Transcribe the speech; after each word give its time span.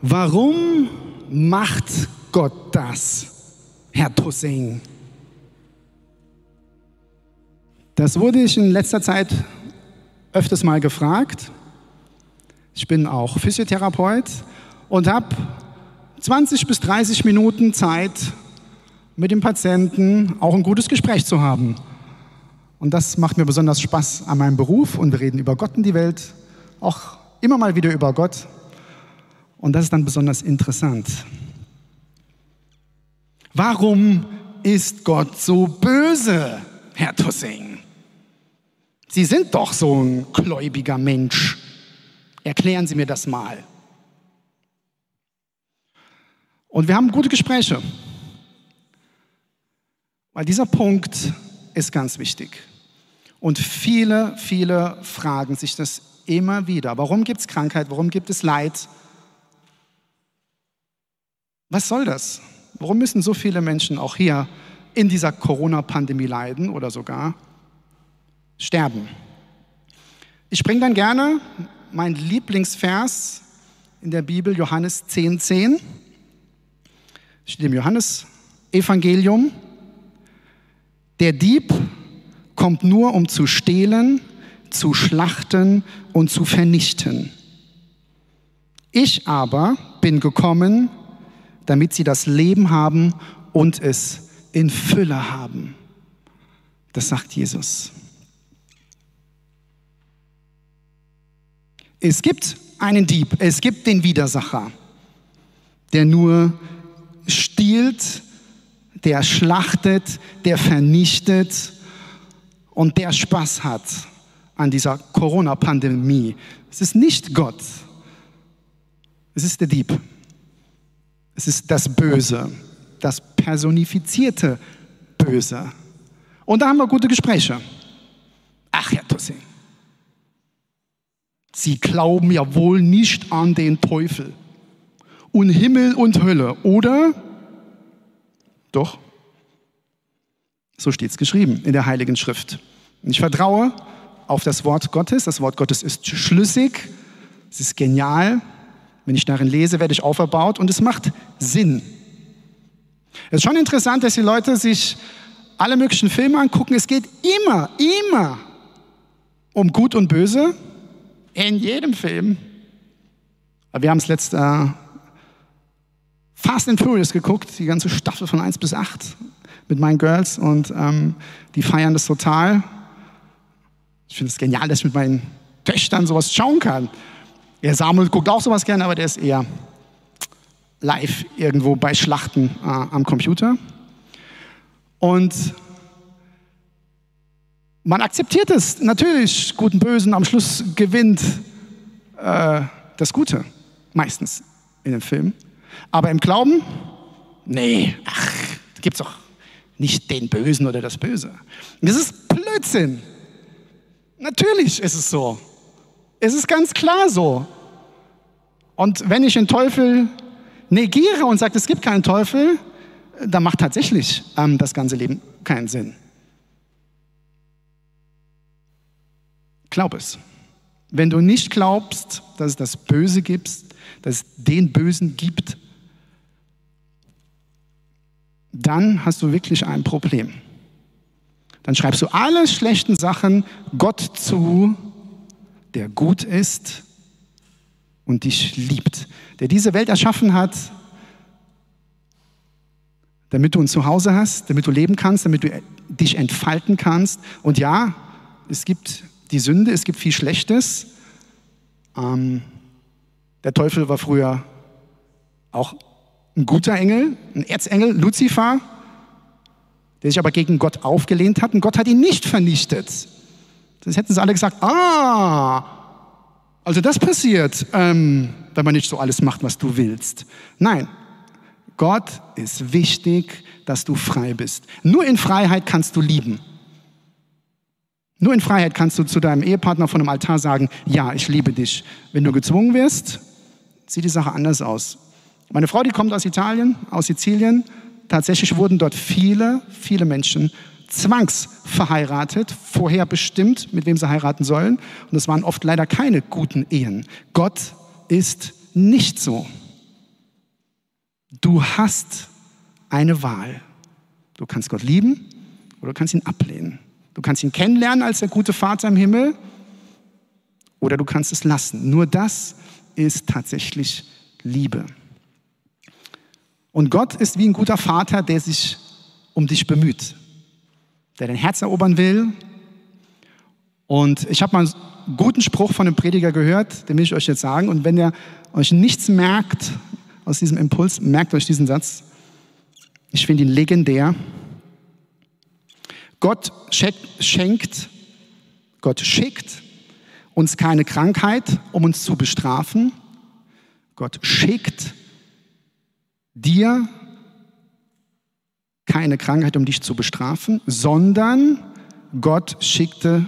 Warum 0.00 0.88
macht 1.28 2.08
Gott 2.30 2.52
das, 2.72 3.26
Herr 3.90 4.14
Tossing? 4.14 4.80
Das 7.96 8.18
wurde 8.18 8.40
ich 8.40 8.56
in 8.56 8.70
letzter 8.70 9.02
Zeit 9.02 9.26
öfters 10.32 10.62
mal 10.62 10.78
gefragt. 10.78 11.50
Ich 12.74 12.86
bin 12.86 13.08
auch 13.08 13.40
Physiotherapeut 13.40 14.30
und 14.88 15.08
habe 15.08 15.34
20 16.20 16.68
bis 16.68 16.78
30 16.78 17.24
Minuten 17.24 17.74
Zeit, 17.74 18.12
mit 19.16 19.32
dem 19.32 19.40
Patienten 19.40 20.36
auch 20.38 20.54
ein 20.54 20.62
gutes 20.62 20.88
Gespräch 20.88 21.26
zu 21.26 21.40
haben. 21.40 21.74
Und 22.78 22.94
das 22.94 23.18
macht 23.18 23.36
mir 23.36 23.44
besonders 23.44 23.80
Spaß 23.80 24.28
an 24.28 24.38
meinem 24.38 24.56
Beruf 24.56 24.96
und 24.96 25.10
wir 25.10 25.18
reden 25.18 25.40
über 25.40 25.56
Gott 25.56 25.76
und 25.76 25.82
die 25.82 25.94
Welt, 25.94 26.34
auch 26.78 27.18
immer 27.40 27.58
mal 27.58 27.74
wieder 27.74 27.92
über 27.92 28.12
Gott. 28.12 28.46
Und 29.58 29.72
das 29.72 29.84
ist 29.84 29.92
dann 29.92 30.04
besonders 30.04 30.42
interessant. 30.42 31.06
Warum 33.52 34.24
ist 34.62 35.04
Gott 35.04 35.38
so 35.38 35.66
böse, 35.66 36.62
Herr 36.94 37.14
Tussing? 37.14 37.78
Sie 39.08 39.24
sind 39.24 39.54
doch 39.54 39.72
so 39.72 40.02
ein 40.02 40.26
gläubiger 40.32 40.98
Mensch. 40.98 41.58
Erklären 42.44 42.86
Sie 42.86 42.94
mir 42.94 43.06
das 43.06 43.26
mal. 43.26 43.64
Und 46.68 46.86
wir 46.86 46.94
haben 46.94 47.10
gute 47.10 47.28
Gespräche, 47.28 47.82
weil 50.32 50.44
dieser 50.44 50.66
Punkt 50.66 51.32
ist 51.74 51.90
ganz 51.90 52.18
wichtig. 52.18 52.50
Und 53.40 53.58
viele, 53.58 54.36
viele 54.36 54.98
fragen 55.02 55.56
sich 55.56 55.74
das 55.74 56.02
immer 56.26 56.66
wieder. 56.66 56.96
Warum 56.98 57.24
gibt 57.24 57.40
es 57.40 57.48
Krankheit? 57.48 57.90
Warum 57.90 58.10
gibt 58.10 58.30
es 58.30 58.42
Leid? 58.42 58.88
Was 61.70 61.88
soll 61.88 62.04
das? 62.06 62.40
Warum 62.78 62.98
müssen 62.98 63.20
so 63.20 63.34
viele 63.34 63.60
Menschen 63.60 63.98
auch 63.98 64.16
hier 64.16 64.48
in 64.94 65.08
dieser 65.08 65.32
Corona-Pandemie 65.32 66.26
leiden 66.26 66.70
oder 66.70 66.90
sogar 66.90 67.34
sterben? 68.56 69.08
Ich 70.48 70.62
bringe 70.62 70.80
dann 70.80 70.94
gerne 70.94 71.40
mein 71.92 72.14
Lieblingsvers 72.14 73.42
in 74.00 74.10
der 74.10 74.22
Bibel, 74.22 74.56
Johannes 74.56 75.04
10,10. 75.08 75.38
10. 75.38 75.80
Steht 77.44 77.66
im 77.66 77.74
Johannes-Evangelium. 77.74 79.50
Der 81.20 81.32
Dieb 81.32 81.74
kommt 82.54 82.82
nur, 82.82 83.12
um 83.12 83.28
zu 83.28 83.46
stehlen, 83.46 84.20
zu 84.70 84.94
schlachten 84.94 85.82
und 86.12 86.30
zu 86.30 86.44
vernichten. 86.44 87.30
Ich 88.90 89.28
aber 89.28 89.76
bin 90.00 90.20
gekommen, 90.20 90.90
damit 91.68 91.92
sie 91.92 92.02
das 92.02 92.24
Leben 92.24 92.70
haben 92.70 93.12
und 93.52 93.78
es 93.80 94.30
in 94.52 94.70
Fülle 94.70 95.30
haben. 95.30 95.74
Das 96.94 97.08
sagt 97.08 97.34
Jesus. 97.34 97.92
Es 102.00 102.22
gibt 102.22 102.56
einen 102.78 103.06
Dieb, 103.06 103.36
es 103.38 103.60
gibt 103.60 103.86
den 103.86 104.02
Widersacher, 104.02 104.72
der 105.92 106.06
nur 106.06 106.54
stiehlt, 107.26 108.22
der 109.04 109.22
schlachtet, 109.22 110.20
der 110.46 110.56
vernichtet 110.56 111.74
und 112.70 112.96
der 112.96 113.12
Spaß 113.12 113.62
hat 113.62 113.82
an 114.56 114.70
dieser 114.70 114.96
Corona-Pandemie. 114.96 116.34
Es 116.70 116.80
ist 116.80 116.94
nicht 116.94 117.34
Gott, 117.34 117.62
es 119.34 119.44
ist 119.44 119.60
der 119.60 119.68
Dieb. 119.68 119.92
Es 121.38 121.46
ist 121.46 121.70
das 121.70 121.88
Böse, 121.88 122.50
das 122.98 123.20
personifizierte 123.20 124.58
Böse. 125.16 125.70
Und 126.44 126.60
da 126.60 126.66
haben 126.66 126.78
wir 126.78 126.88
gute 126.88 127.06
Gespräche. 127.06 127.60
Ach, 128.72 128.90
Herr 128.90 129.06
Tussi, 129.06 129.34
Sie 131.54 131.78
glauben 131.78 132.32
ja 132.32 132.54
wohl 132.56 132.82
nicht 132.82 133.30
an 133.30 133.54
den 133.54 133.80
Teufel 133.80 134.32
und 135.30 135.50
Himmel 135.50 135.94
und 135.94 136.20
Hölle, 136.20 136.54
oder? 136.64 137.14
Doch. 138.72 138.98
So 140.76 140.90
steht 140.90 141.12
es 141.12 141.18
geschrieben 141.18 141.62
in 141.64 141.72
der 141.72 141.86
Heiligen 141.86 142.16
Schrift. 142.16 142.58
Ich 143.04 143.20
vertraue 143.20 143.72
auf 144.26 144.42
das 144.42 144.64
Wort 144.64 144.90
Gottes. 144.90 145.22
Das 145.22 145.40
Wort 145.40 145.56
Gottes 145.56 145.84
ist 145.84 146.04
schlüssig, 146.04 146.88
es 147.48 147.60
ist 147.60 147.76
genial, 147.76 148.40
wenn 149.08 149.16
ich 149.16 149.24
darin 149.24 149.48
lese, 149.48 149.80
werde 149.80 149.92
ich 149.92 150.02
auferbaut 150.02 150.58
und 150.58 150.68
es 150.68 150.82
macht 150.82 151.10
Sinn. 151.38 151.80
Es 153.30 153.38
ist 153.38 153.42
schon 153.42 153.56
interessant, 153.56 154.04
dass 154.04 154.12
die 154.12 154.20
Leute 154.20 154.58
sich 154.58 154.98
alle 155.56 155.78
möglichen 155.78 156.10
Filme 156.10 156.38
angucken. 156.38 156.74
Es 156.74 156.86
geht 156.86 157.04
immer, 157.46 157.70
immer 158.04 158.38
um 159.54 159.72
Gut 159.72 159.94
und 159.94 160.08
Böse. 160.08 160.54
In 161.32 161.56
jedem 161.56 161.94
Film. 161.94 162.36
Wir 163.72 163.88
haben 163.88 163.96
es 163.96 164.08
letzte 164.08 164.36
äh, 164.36 164.68
Fast 166.34 166.68
and 166.68 166.78
Furious 166.78 167.10
geguckt, 167.10 167.48
die 167.58 167.64
ganze 167.64 167.88
Staffel 167.88 168.26
von 168.26 168.42
1 168.42 168.58
bis 168.58 168.74
8 168.74 169.16
mit 169.68 169.78
meinen 169.78 169.96
Girls 169.96 170.36
und 170.36 170.70
ähm, 170.70 171.14
die 171.54 171.62
feiern 171.62 171.94
das 171.94 172.04
total. 172.04 172.62
Ich 174.08 174.18
finde 174.18 174.30
es 174.30 174.36
genial, 174.36 174.68
dass 174.68 174.80
ich 174.80 174.84
mit 174.84 174.94
meinen 174.94 175.22
Töchtern 175.64 176.06
sowas 176.06 176.30
schauen 176.30 176.58
kann. 176.58 176.90
Der 177.62 177.74
Samuel 177.74 178.08
guckt 178.08 178.28
auch 178.28 178.40
sowas 178.40 178.64
gerne, 178.64 178.84
aber 178.84 178.94
der 178.94 179.06
ist 179.06 179.16
eher 179.16 179.44
live 180.80 181.24
irgendwo 181.36 181.74
bei 181.74 181.92
Schlachten 181.92 182.50
äh, 182.62 182.66
am 182.66 183.04
Computer. 183.04 183.56
Und 185.00 185.34
man 187.82 188.00
akzeptiert 188.00 188.50
es, 188.50 188.80
natürlich, 188.80 189.56
Guten, 189.56 189.78
Bösen, 189.78 190.14
am 190.14 190.24
Schluss 190.24 190.62
gewinnt 190.76 191.20
äh, 192.16 192.60
das 192.96 193.12
Gute, 193.12 193.44
meistens 193.92 194.42
in 194.84 194.92
dem 194.92 195.00
Film. 195.00 195.32
Aber 195.90 196.10
im 196.10 196.18
Glauben, 196.18 196.62
nee, 197.44 197.96
ach, 198.04 198.32
da 198.74 198.80
gibt 198.80 198.94
es 198.94 198.98
doch 198.98 199.14
nicht 199.78 200.10
den 200.10 200.28
Bösen 200.28 200.66
oder 200.66 200.80
das 200.80 200.98
Böse. 200.98 201.32
Das 201.80 201.96
ist 201.96 202.28
Blödsinn. 202.28 203.00
Natürlich 204.18 204.80
ist 204.80 204.94
es 204.94 205.10
so. 205.10 205.38
Es 206.20 206.34
ist 206.34 206.48
ganz 206.48 206.74
klar 206.74 207.08
so. 207.08 207.46
Und 208.76 209.08
wenn 209.08 209.22
ich 209.22 209.34
den 209.34 209.46
Teufel 209.46 210.08
negiere 210.70 211.24
und 211.26 211.38
sage, 211.38 211.56
es 211.56 211.66
gibt 211.66 211.82
keinen 211.82 212.02
Teufel, 212.02 212.58
dann 213.26 213.42
macht 213.42 213.58
tatsächlich 213.58 214.22
ähm, 214.36 214.58
das 214.58 214.74
ganze 214.74 214.96
Leben 214.96 215.20
keinen 215.44 215.68
Sinn. 215.68 215.94
Glaub 219.70 219.94
es. 219.94 220.18
Wenn 220.90 221.10
du 221.10 221.20
nicht 221.20 221.50
glaubst, 221.50 222.22
dass 222.38 222.50
es 222.50 222.56
das 222.56 222.76
Böse 222.76 223.22
gibt, 223.22 223.50
dass 224.02 224.16
es 224.16 224.24
den 224.36 224.72
Bösen 224.72 225.16
gibt, 225.16 225.56
dann 228.52 229.04
hast 229.04 229.22
du 229.22 229.32
wirklich 229.32 229.66
ein 229.66 229.84
Problem. 229.84 230.32
Dann 231.62 231.74
schreibst 231.74 232.00
du 232.00 232.06
alle 232.08 232.46
schlechten 232.46 232.96
Sachen 232.96 233.44
Gott 233.76 234.00
zu, 234.00 234.74
der 235.74 235.88
gut 235.88 236.22
ist 236.22 236.84
und 238.04 238.24
dich 238.24 238.56
liebt, 238.56 239.08
der 239.40 239.48
diese 239.48 239.74
Welt 239.74 239.88
erschaffen 239.88 240.32
hat, 240.32 240.56
damit 243.30 243.54
du 243.54 243.60
ein 243.60 243.68
Zuhause 243.68 244.14
hast, 244.14 244.48
damit 244.48 244.66
du 244.66 244.70
leben 244.70 244.96
kannst, 244.96 245.24
damit 245.24 245.44
du 245.44 245.62
dich 245.88 246.16
entfalten 246.16 246.76
kannst. 246.76 247.20
Und 247.42 247.58
ja, 247.58 247.94
es 248.48 248.64
gibt 248.64 249.04
die 249.30 249.38
Sünde, 249.38 249.72
es 249.72 249.84
gibt 249.84 249.98
viel 249.98 250.12
Schlechtes. 250.12 250.86
Ähm, 251.96 252.42
der 253.44 253.52
Teufel 253.52 253.88
war 253.88 253.98
früher 253.98 254.42
auch 255.52 255.74
ein 256.36 256.46
guter 256.46 256.74
Engel, 256.74 257.16
ein 257.34 257.44
Erzengel, 257.44 257.92
Luzifer, 257.92 258.60
der 260.02 260.10
sich 260.10 260.18
aber 260.18 260.30
gegen 260.30 260.58
Gott 260.58 260.84
aufgelehnt 260.84 261.42
hat 261.42 261.52
und 261.52 261.60
Gott 261.60 261.76
hat 261.76 261.88
ihn 261.88 262.00
nicht 262.00 262.24
vernichtet. 262.24 263.08
Sonst 263.82 263.96
hätten 263.96 264.12
sie 264.12 264.20
alle 264.20 264.32
gesagt, 264.32 264.62
ah, 264.62 265.64
also 266.64 266.80
das 266.80 266.98
passiert, 266.98 267.66
ähm, 267.72 268.34
wenn 268.54 268.64
man 268.64 268.74
nicht 268.74 268.88
so 268.88 268.98
alles 268.98 269.22
macht, 269.22 269.42
was 269.42 269.56
du 269.56 269.76
willst. 269.76 270.26
Nein, 270.58 270.88
Gott 271.76 272.20
ist 272.34 272.72
wichtig, 272.72 273.44
dass 273.64 273.84
du 273.84 273.94
frei 273.94 274.34
bist. 274.34 274.64
Nur 274.82 275.06
in 275.06 275.16
Freiheit 275.16 275.64
kannst 275.64 275.96
du 275.96 276.00
lieben. 276.00 276.40
Nur 278.18 278.34
in 278.34 278.40
Freiheit 278.40 278.74
kannst 278.74 278.98
du 278.98 279.04
zu 279.04 279.20
deinem 279.20 279.42
Ehepartner 279.42 279.86
von 279.86 280.00
einem 280.00 280.08
Altar 280.08 280.38
sagen, 280.38 280.68
ja, 280.84 281.12
ich 281.12 281.28
liebe 281.28 281.52
dich. 281.52 281.84
Wenn 282.12 282.24
du 282.24 282.32
gezwungen 282.32 282.74
wirst, 282.74 283.20
sieht 283.86 284.04
die 284.04 284.08
Sache 284.08 284.32
anders 284.32 284.60
aus. 284.60 284.98
Meine 285.50 285.68
Frau, 285.68 285.82
die 285.82 285.90
kommt 285.90 286.12
aus 286.12 286.24
Italien, 286.24 286.76
aus 286.90 287.06
Sizilien. 287.06 287.64
Tatsächlich 288.08 288.56
wurden 288.56 288.78
dort 288.78 288.94
viele, 288.94 289.62
viele 289.70 290.04
Menschen 290.04 290.50
zwangsverheiratet, 290.88 292.50
vorher 292.50 293.06
bestimmt, 293.06 293.72
mit 293.72 293.86
wem 293.86 293.96
sie 293.96 294.08
heiraten 294.08 294.44
sollen. 294.44 294.78
Und 295.10 295.16
es 295.16 295.28
waren 295.28 295.44
oft 295.44 295.64
leider 295.64 295.86
keine 295.86 296.22
guten 296.22 296.66
Ehen. 296.70 297.06
Gott 297.32 297.74
ist 298.08 298.54
nicht 298.74 299.20
so. 299.20 299.46
Du 301.40 301.62
hast 301.62 302.28
eine 302.88 303.22
Wahl. 303.22 303.60
Du 304.34 304.46
kannst 304.46 304.70
Gott 304.70 304.82
lieben 304.82 305.26
oder 305.80 305.92
du 305.92 305.98
kannst 305.98 306.14
ihn 306.14 306.24
ablehnen. 306.24 306.78
Du 307.14 307.22
kannst 307.22 307.42
ihn 307.42 307.52
kennenlernen 307.52 308.02
als 308.02 308.20
der 308.20 308.28
gute 308.28 308.52
Vater 308.52 308.88
im 308.88 308.96
Himmel 308.96 309.34
oder 310.80 310.96
du 310.96 311.04
kannst 311.04 311.32
es 311.32 311.44
lassen. 311.44 311.90
Nur 311.90 312.06
das 312.06 312.54
ist 312.94 313.26
tatsächlich 313.26 314.04
Liebe. 314.42 314.86
Und 316.72 316.90
Gott 316.90 317.16
ist 317.16 317.38
wie 317.38 317.48
ein 317.48 317.52
guter 317.52 317.76
Vater, 317.76 318.22
der 318.22 318.40
sich 318.40 318.76
um 319.34 319.46
dich 319.46 319.66
bemüht, 319.66 320.14
der 321.18 321.26
dein 321.26 321.36
Herz 321.36 321.62
erobern 321.62 321.96
will. 321.96 322.32
Und 323.86 324.28
ich 324.30 324.42
habe 324.42 324.56
mal 324.56 324.66
einen 324.66 325.16
guten 325.16 325.40
Spruch 325.40 325.72
von 325.72 325.86
einem 325.86 325.96
Prediger 325.96 326.32
gehört, 326.32 326.88
den 326.88 326.98
will 326.98 327.04
ich 327.04 327.14
euch 327.14 327.26
jetzt 327.26 327.40
sagen. 327.40 327.68
Und 327.68 327.84
wenn 327.84 327.96
ihr 327.96 328.12
euch 328.52 328.72
nichts 328.72 329.08
merkt 329.08 329.72
aus 330.24 330.38
diesem 330.38 330.58
Impuls, 330.58 331.00
merkt 331.00 331.34
euch 331.34 331.46
diesen 331.46 331.66
Satz. 331.66 332.04
Ich 333.10 333.26
finde 333.26 333.44
ihn 333.44 333.48
legendär. 333.48 334.14
Gott 336.20 336.52
schenkt, 336.70 337.88
Gott 338.80 339.00
schickt 339.00 339.62
uns 340.34 340.56
keine 340.56 340.84
Krankheit, 340.84 341.58
um 341.72 341.84
uns 341.84 342.04
zu 342.04 342.16
bestrafen. 342.16 342.92
Gott 343.96 344.18
schickt 344.22 344.94
dir 346.34 346.88
keine 348.88 349.18
Krankheit, 349.18 349.56
um 349.56 349.64
dich 349.64 349.80
zu 349.82 349.94
bestrafen, 349.94 350.60
sondern 350.66 351.62
Gott 352.20 352.56
schickte 352.60 353.26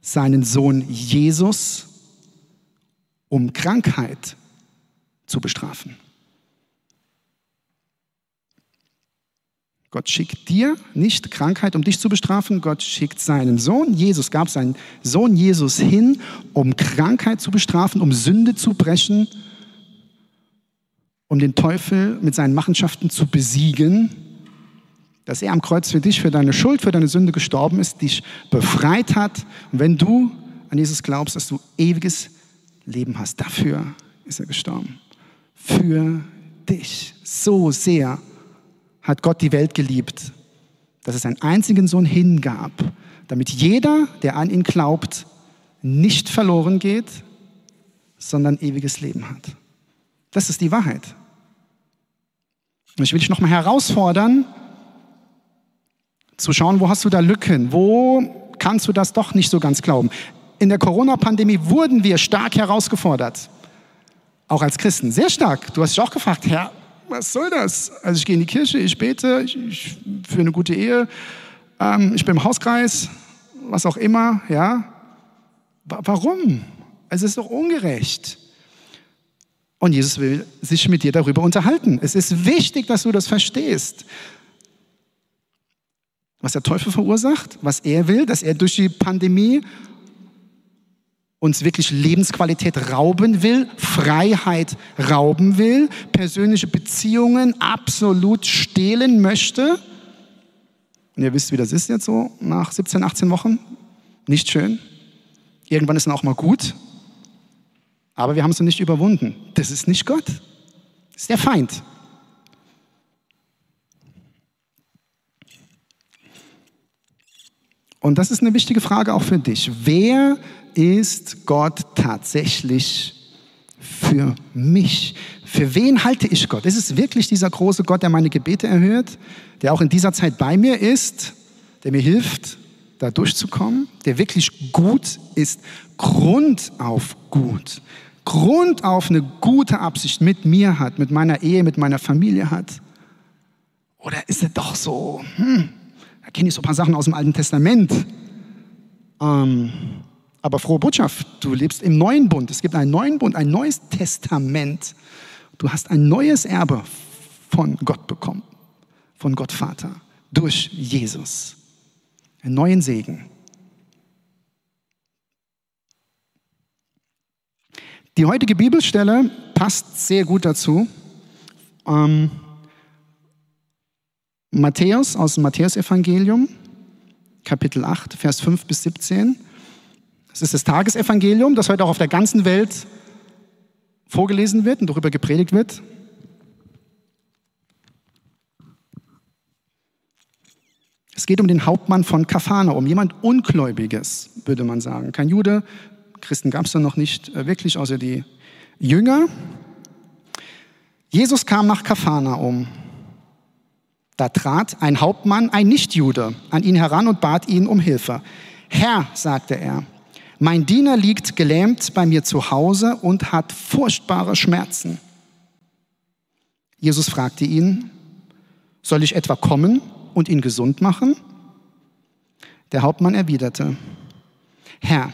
seinen 0.00 0.44
Sohn 0.44 0.88
Jesus, 0.88 1.86
um 3.28 3.52
Krankheit 3.52 4.36
zu 5.26 5.40
bestrafen. 5.40 5.96
Gott 9.90 10.08
schickt 10.08 10.48
dir 10.48 10.76
nicht 10.94 11.30
Krankheit, 11.30 11.74
um 11.74 11.82
dich 11.82 11.98
zu 11.98 12.08
bestrafen. 12.08 12.60
Gott 12.60 12.82
schickt 12.82 13.18
seinen 13.18 13.58
Sohn 13.58 13.94
Jesus, 13.94 14.30
gab 14.30 14.48
seinen 14.48 14.76
Sohn 15.02 15.36
Jesus 15.36 15.78
hin, 15.78 16.20
um 16.52 16.76
Krankheit 16.76 17.40
zu 17.40 17.50
bestrafen, 17.50 18.00
um 18.00 18.12
Sünde 18.12 18.54
zu 18.54 18.74
brechen, 18.74 19.26
um 21.28 21.38
den 21.38 21.54
Teufel 21.54 22.18
mit 22.20 22.34
seinen 22.34 22.54
Machenschaften 22.54 23.10
zu 23.10 23.26
besiegen. 23.26 24.25
Dass 25.26 25.42
er 25.42 25.52
am 25.52 25.60
Kreuz 25.60 25.90
für 25.90 26.00
dich, 26.00 26.22
für 26.22 26.30
deine 26.30 26.54
Schuld, 26.54 26.80
für 26.80 26.92
deine 26.92 27.08
Sünde 27.08 27.32
gestorben 27.32 27.78
ist, 27.80 28.00
dich 28.00 28.22
befreit 28.50 29.14
hat. 29.14 29.44
Und 29.72 29.80
wenn 29.80 29.98
du 29.98 30.30
an 30.70 30.78
Jesus 30.78 31.02
glaubst, 31.02 31.36
dass 31.36 31.48
du 31.48 31.60
ewiges 31.76 32.30
Leben 32.86 33.18
hast, 33.18 33.40
dafür 33.40 33.84
ist 34.24 34.40
er 34.40 34.46
gestorben. 34.46 34.98
Für 35.54 36.20
dich. 36.68 37.14
So 37.24 37.70
sehr 37.70 38.18
hat 39.02 39.22
Gott 39.22 39.42
die 39.42 39.52
Welt 39.52 39.74
geliebt, 39.74 40.32
dass 41.04 41.14
es 41.14 41.26
einen 41.26 41.40
einzigen 41.42 41.86
Sohn 41.86 42.04
hingab, 42.04 42.72
damit 43.28 43.50
jeder, 43.50 44.08
der 44.22 44.36
an 44.36 44.50
ihn 44.50 44.62
glaubt, 44.62 45.26
nicht 45.82 46.28
verloren 46.28 46.78
geht, 46.78 47.06
sondern 48.18 48.58
ewiges 48.58 49.00
Leben 49.00 49.28
hat. 49.28 49.56
Das 50.30 50.50
ist 50.50 50.60
die 50.60 50.72
Wahrheit. 50.72 51.14
Und 52.98 53.04
ich 53.04 53.12
will 53.12 53.20
dich 53.20 53.28
nochmal 53.28 53.50
herausfordern, 53.50 54.46
zu 56.36 56.52
schauen, 56.52 56.80
wo 56.80 56.88
hast 56.88 57.04
du 57.04 57.08
da 57.08 57.20
Lücken? 57.20 57.72
Wo 57.72 58.52
kannst 58.58 58.88
du 58.88 58.92
das 58.92 59.12
doch 59.12 59.34
nicht 59.34 59.50
so 59.50 59.60
ganz 59.60 59.82
glauben? 59.82 60.10
In 60.58 60.68
der 60.68 60.78
Corona-Pandemie 60.78 61.58
wurden 61.62 62.02
wir 62.04 62.18
stark 62.18 62.56
herausgefordert. 62.56 63.48
Auch 64.48 64.62
als 64.62 64.78
Christen. 64.78 65.12
Sehr 65.12 65.28
stark. 65.28 65.72
Du 65.74 65.82
hast 65.82 65.96
dich 65.96 66.00
auch 66.00 66.10
gefragt, 66.10 66.46
Herr, 66.46 66.70
was 67.08 67.32
soll 67.32 67.50
das? 67.50 67.90
Also 68.02 68.18
ich 68.18 68.26
gehe 68.26 68.34
in 68.34 68.40
die 68.40 68.46
Kirche, 68.46 68.78
ich 68.78 68.96
bete 68.96 69.42
ich, 69.44 69.56
ich, 69.56 69.98
für 70.28 70.40
eine 70.40 70.52
gute 70.52 70.74
Ehe, 70.74 71.08
ähm, 71.78 72.12
ich 72.14 72.24
bin 72.24 72.36
im 72.36 72.44
Hauskreis, 72.44 73.08
was 73.68 73.86
auch 73.86 73.96
immer, 73.96 74.40
ja. 74.48 74.84
Warum? 75.84 76.62
Es 77.08 77.22
ist 77.22 77.38
doch 77.38 77.46
ungerecht. 77.46 78.38
Und 79.78 79.92
Jesus 79.92 80.18
will 80.18 80.46
sich 80.62 80.88
mit 80.88 81.02
dir 81.02 81.12
darüber 81.12 81.42
unterhalten. 81.42 82.00
Es 82.02 82.14
ist 82.14 82.44
wichtig, 82.44 82.86
dass 82.86 83.02
du 83.02 83.12
das 83.12 83.28
verstehst. 83.28 84.04
Was 86.40 86.52
der 86.52 86.62
Teufel 86.62 86.92
verursacht, 86.92 87.58
was 87.62 87.80
er 87.80 88.08
will, 88.08 88.26
dass 88.26 88.42
er 88.42 88.54
durch 88.54 88.76
die 88.76 88.88
Pandemie 88.88 89.62
uns 91.38 91.64
wirklich 91.64 91.90
Lebensqualität 91.90 92.92
rauben 92.92 93.42
will, 93.42 93.68
Freiheit 93.76 94.76
rauben 94.98 95.58
will, 95.58 95.88
persönliche 96.12 96.66
Beziehungen 96.66 97.60
absolut 97.60 98.46
stehlen 98.46 99.20
möchte. 99.20 99.78
Und 101.14 101.22
ihr 101.22 101.32
wisst, 101.32 101.52
wie 101.52 101.56
das 101.56 101.72
ist 101.72 101.88
jetzt 101.88 102.04
so 102.04 102.30
nach 102.40 102.72
17, 102.72 103.02
18 103.02 103.30
Wochen. 103.30 103.58
Nicht 104.26 104.50
schön. 104.50 104.78
Irgendwann 105.68 105.96
ist 105.96 106.06
dann 106.06 106.14
auch 106.14 106.22
mal 106.22 106.34
gut. 106.34 106.74
Aber 108.14 108.34
wir 108.34 108.42
haben 108.42 108.50
es 108.50 108.58
noch 108.58 108.64
nicht 108.64 108.80
überwunden. 108.80 109.34
Das 109.54 109.70
ist 109.70 109.88
nicht 109.88 110.06
Gott. 110.06 110.26
Das 110.26 111.22
ist 111.22 111.30
der 111.30 111.38
Feind. 111.38 111.82
Und 118.06 118.18
das 118.18 118.30
ist 118.30 118.40
eine 118.40 118.54
wichtige 118.54 118.80
Frage 118.80 119.12
auch 119.12 119.22
für 119.24 119.36
dich. 119.36 119.68
Wer 119.82 120.38
ist 120.74 121.44
Gott 121.44 121.80
tatsächlich 121.96 123.34
für 123.80 124.36
mich? 124.54 125.16
Für 125.44 125.74
wen 125.74 126.04
halte 126.04 126.28
ich 126.28 126.48
Gott? 126.48 126.66
Ist 126.66 126.76
es 126.76 126.96
wirklich 126.96 127.26
dieser 127.26 127.50
große 127.50 127.82
Gott, 127.82 128.04
der 128.04 128.08
meine 128.08 128.30
Gebete 128.30 128.68
erhört, 128.68 129.18
der 129.60 129.72
auch 129.72 129.80
in 129.80 129.88
dieser 129.88 130.12
Zeit 130.12 130.38
bei 130.38 130.56
mir 130.56 130.78
ist, 130.78 131.32
der 131.82 131.90
mir 131.90 132.00
hilft, 132.00 132.58
da 133.00 133.10
durchzukommen, 133.10 133.88
der 134.04 134.18
wirklich 134.18 134.70
gut 134.70 135.18
ist, 135.34 135.58
Grund 135.96 136.70
auf 136.78 137.16
gut, 137.30 137.82
Grund 138.24 138.84
auf 138.84 139.10
eine 139.10 139.22
gute 139.40 139.80
Absicht 139.80 140.20
mit 140.20 140.44
mir 140.44 140.78
hat, 140.78 141.00
mit 141.00 141.10
meiner 141.10 141.42
Ehe, 141.42 141.64
mit 141.64 141.76
meiner 141.76 141.98
Familie 141.98 142.52
hat? 142.52 142.80
Oder 143.98 144.28
ist 144.28 144.44
es 144.44 144.52
doch 144.52 144.76
so, 144.76 145.24
hm, 145.34 145.70
kenne 146.36 146.48
ich 146.50 146.54
so 146.54 146.60
ein 146.60 146.64
paar 146.64 146.74
Sachen 146.74 146.94
aus 146.94 147.06
dem 147.06 147.14
Alten 147.14 147.32
Testament. 147.32 147.92
Ähm, 149.20 149.72
aber 150.42 150.58
frohe 150.58 150.78
Botschaft, 150.78 151.26
du 151.40 151.54
lebst 151.54 151.82
im 151.82 151.96
neuen 151.96 152.28
Bund. 152.28 152.50
Es 152.50 152.60
gibt 152.60 152.74
einen 152.74 152.90
neuen 152.90 153.18
Bund, 153.18 153.34
ein 153.34 153.48
neues 153.48 153.80
Testament. 153.88 154.94
Du 155.56 155.70
hast 155.70 155.90
ein 155.90 156.08
neues 156.08 156.44
Erbe 156.44 156.84
von 157.48 157.76
Gott 157.84 158.06
bekommen, 158.06 158.42
von 159.16 159.34
Gott 159.34 159.50
Vater, 159.50 159.90
durch 160.30 160.68
Jesus. 160.72 161.56
Einen 162.42 162.54
neuen 162.54 162.82
Segen. 162.82 163.24
Die 168.18 168.26
heutige 168.26 168.54
Bibelstelle 168.54 169.30
passt 169.54 170.06
sehr 170.06 170.24
gut 170.26 170.44
dazu. 170.44 170.86
Ähm, 171.86 172.30
Matthäus 174.50 175.16
aus 175.16 175.34
dem 175.34 175.42
Matthäusevangelium, 175.42 176.48
Kapitel 177.44 177.84
8, 177.84 178.14
Vers 178.14 178.40
5 178.40 178.66
bis 178.66 178.82
17. 178.82 179.36
Es 180.32 180.42
ist 180.42 180.54
das 180.54 180.64
Tagesevangelium, 180.64 181.54
das 181.54 181.68
heute 181.68 181.84
auch 181.84 181.88
auf 181.88 181.98
der 181.98 182.08
ganzen 182.08 182.44
Welt 182.44 182.86
vorgelesen 184.08 184.64
wird 184.64 184.80
und 184.80 184.90
darüber 184.90 185.10
gepredigt 185.10 185.52
wird. 185.52 185.82
Es 191.14 191.24
geht 191.24 191.40
um 191.40 191.48
den 191.48 191.64
Hauptmann 191.64 192.04
von 192.04 192.26
Kafana, 192.26 192.72
um 192.72 192.86
jemand 192.86 193.14
Ungläubiges, 193.22 194.30
würde 194.44 194.64
man 194.64 194.80
sagen. 194.80 195.12
Kein 195.12 195.28
Jude, 195.28 195.62
Christen 196.20 196.50
gab 196.50 196.66
es 196.66 196.72
da 196.72 196.78
noch 196.78 196.96
nicht 196.96 197.34
äh, 197.34 197.46
wirklich, 197.46 197.78
außer 197.78 197.98
die 197.98 198.24
Jünger. 198.78 199.26
Jesus 201.08 201.46
kam 201.46 201.66
nach 201.66 201.82
Kafana 201.82 202.34
um. 202.34 202.68
Da 204.16 204.30
trat 204.30 204.82
ein 204.82 205.00
Hauptmann, 205.00 205.50
ein 205.50 205.68
Nichtjude, 205.68 206.34
an 206.50 206.62
ihn 206.62 206.76
heran 206.76 207.06
und 207.08 207.20
bat 207.20 207.48
ihn 207.48 207.66
um 207.66 207.80
Hilfe. 207.80 208.22
Herr, 208.68 209.06
sagte 209.14 209.58
er, 209.58 209.84
mein 210.38 210.66
Diener 210.66 210.96
liegt 210.96 211.36
gelähmt 211.36 211.94
bei 211.94 212.06
mir 212.06 212.24
zu 212.24 212.50
Hause 212.50 212.96
und 212.96 213.32
hat 213.32 213.52
furchtbare 213.52 214.36
Schmerzen. 214.36 214.98
Jesus 216.78 217.08
fragte 217.08 217.44
ihn, 217.44 217.90
soll 218.82 219.02
ich 219.02 219.16
etwa 219.16 219.36
kommen 219.36 219.80
und 220.14 220.28
ihn 220.28 220.40
gesund 220.40 220.80
machen? 220.80 221.16
Der 222.72 222.82
Hauptmann 222.82 223.14
erwiderte, 223.14 223.76
Herr, 224.80 225.12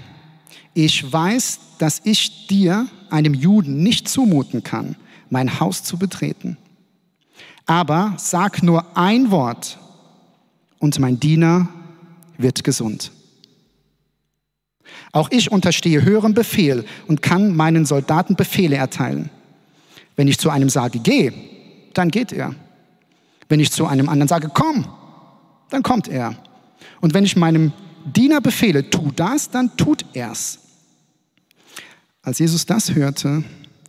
ich 0.75 1.13
weiß, 1.13 1.61
dass 1.79 2.01
ich 2.05 2.47
dir, 2.47 2.87
einem 3.11 3.35
Juden, 3.35 3.83
nicht 3.83 4.09
zumuten 4.09 4.63
kann, 4.63 4.97
mein 5.29 5.61
Haus 5.61 5.85
zu 5.85 5.99
betreten. 5.99 6.57
Aber 7.67 8.15
sag 8.19 8.63
nur 8.63 8.97
ein 8.97 9.31
Wort 9.31 9.79
und 10.79 10.99
mein 10.99 11.21
Diener 11.21 11.69
wird 12.39 12.65
gesund. 12.65 13.13
Auch 15.13 15.31
ich 15.31 15.53
unterstehe 15.53 16.03
höherem 16.03 16.35
Befehl 16.35 16.85
und 17.07 17.23
kann 17.23 17.55
meinen 17.55 17.85
Soldaten 17.85 18.35
Befehle 18.35 18.77
erteilen. 18.77 19.31
Wenn 20.17 20.29
ich 20.29 20.39
zu 20.39 20.51
einem 20.51 20.69
sage, 20.69 20.99
geh, 20.99 21.33
dann 21.95 22.11
geht 22.11 22.33
er. 22.33 22.55
Wenn 23.49 23.61
ich 23.61 23.71
zu 23.71 23.87
einem 23.87 24.09
anderen 24.09 24.29
sage, 24.29 24.51
komm, 24.53 24.87
dann 25.71 25.83
kommt 25.83 26.09
er. 26.09 26.35
Und 27.01 27.15
wenn 27.15 27.25
ich 27.25 27.37
meinem 27.37 27.73
Diener 28.05 28.41
befehle, 28.41 28.89
tu 28.91 29.11
das, 29.15 29.51
dann 29.51 29.77
tut 29.77 30.05
er's. 30.15 30.59
Als 32.23 32.39
Jesus 32.39 32.67
das 32.67 32.95
hörte, 32.95 33.45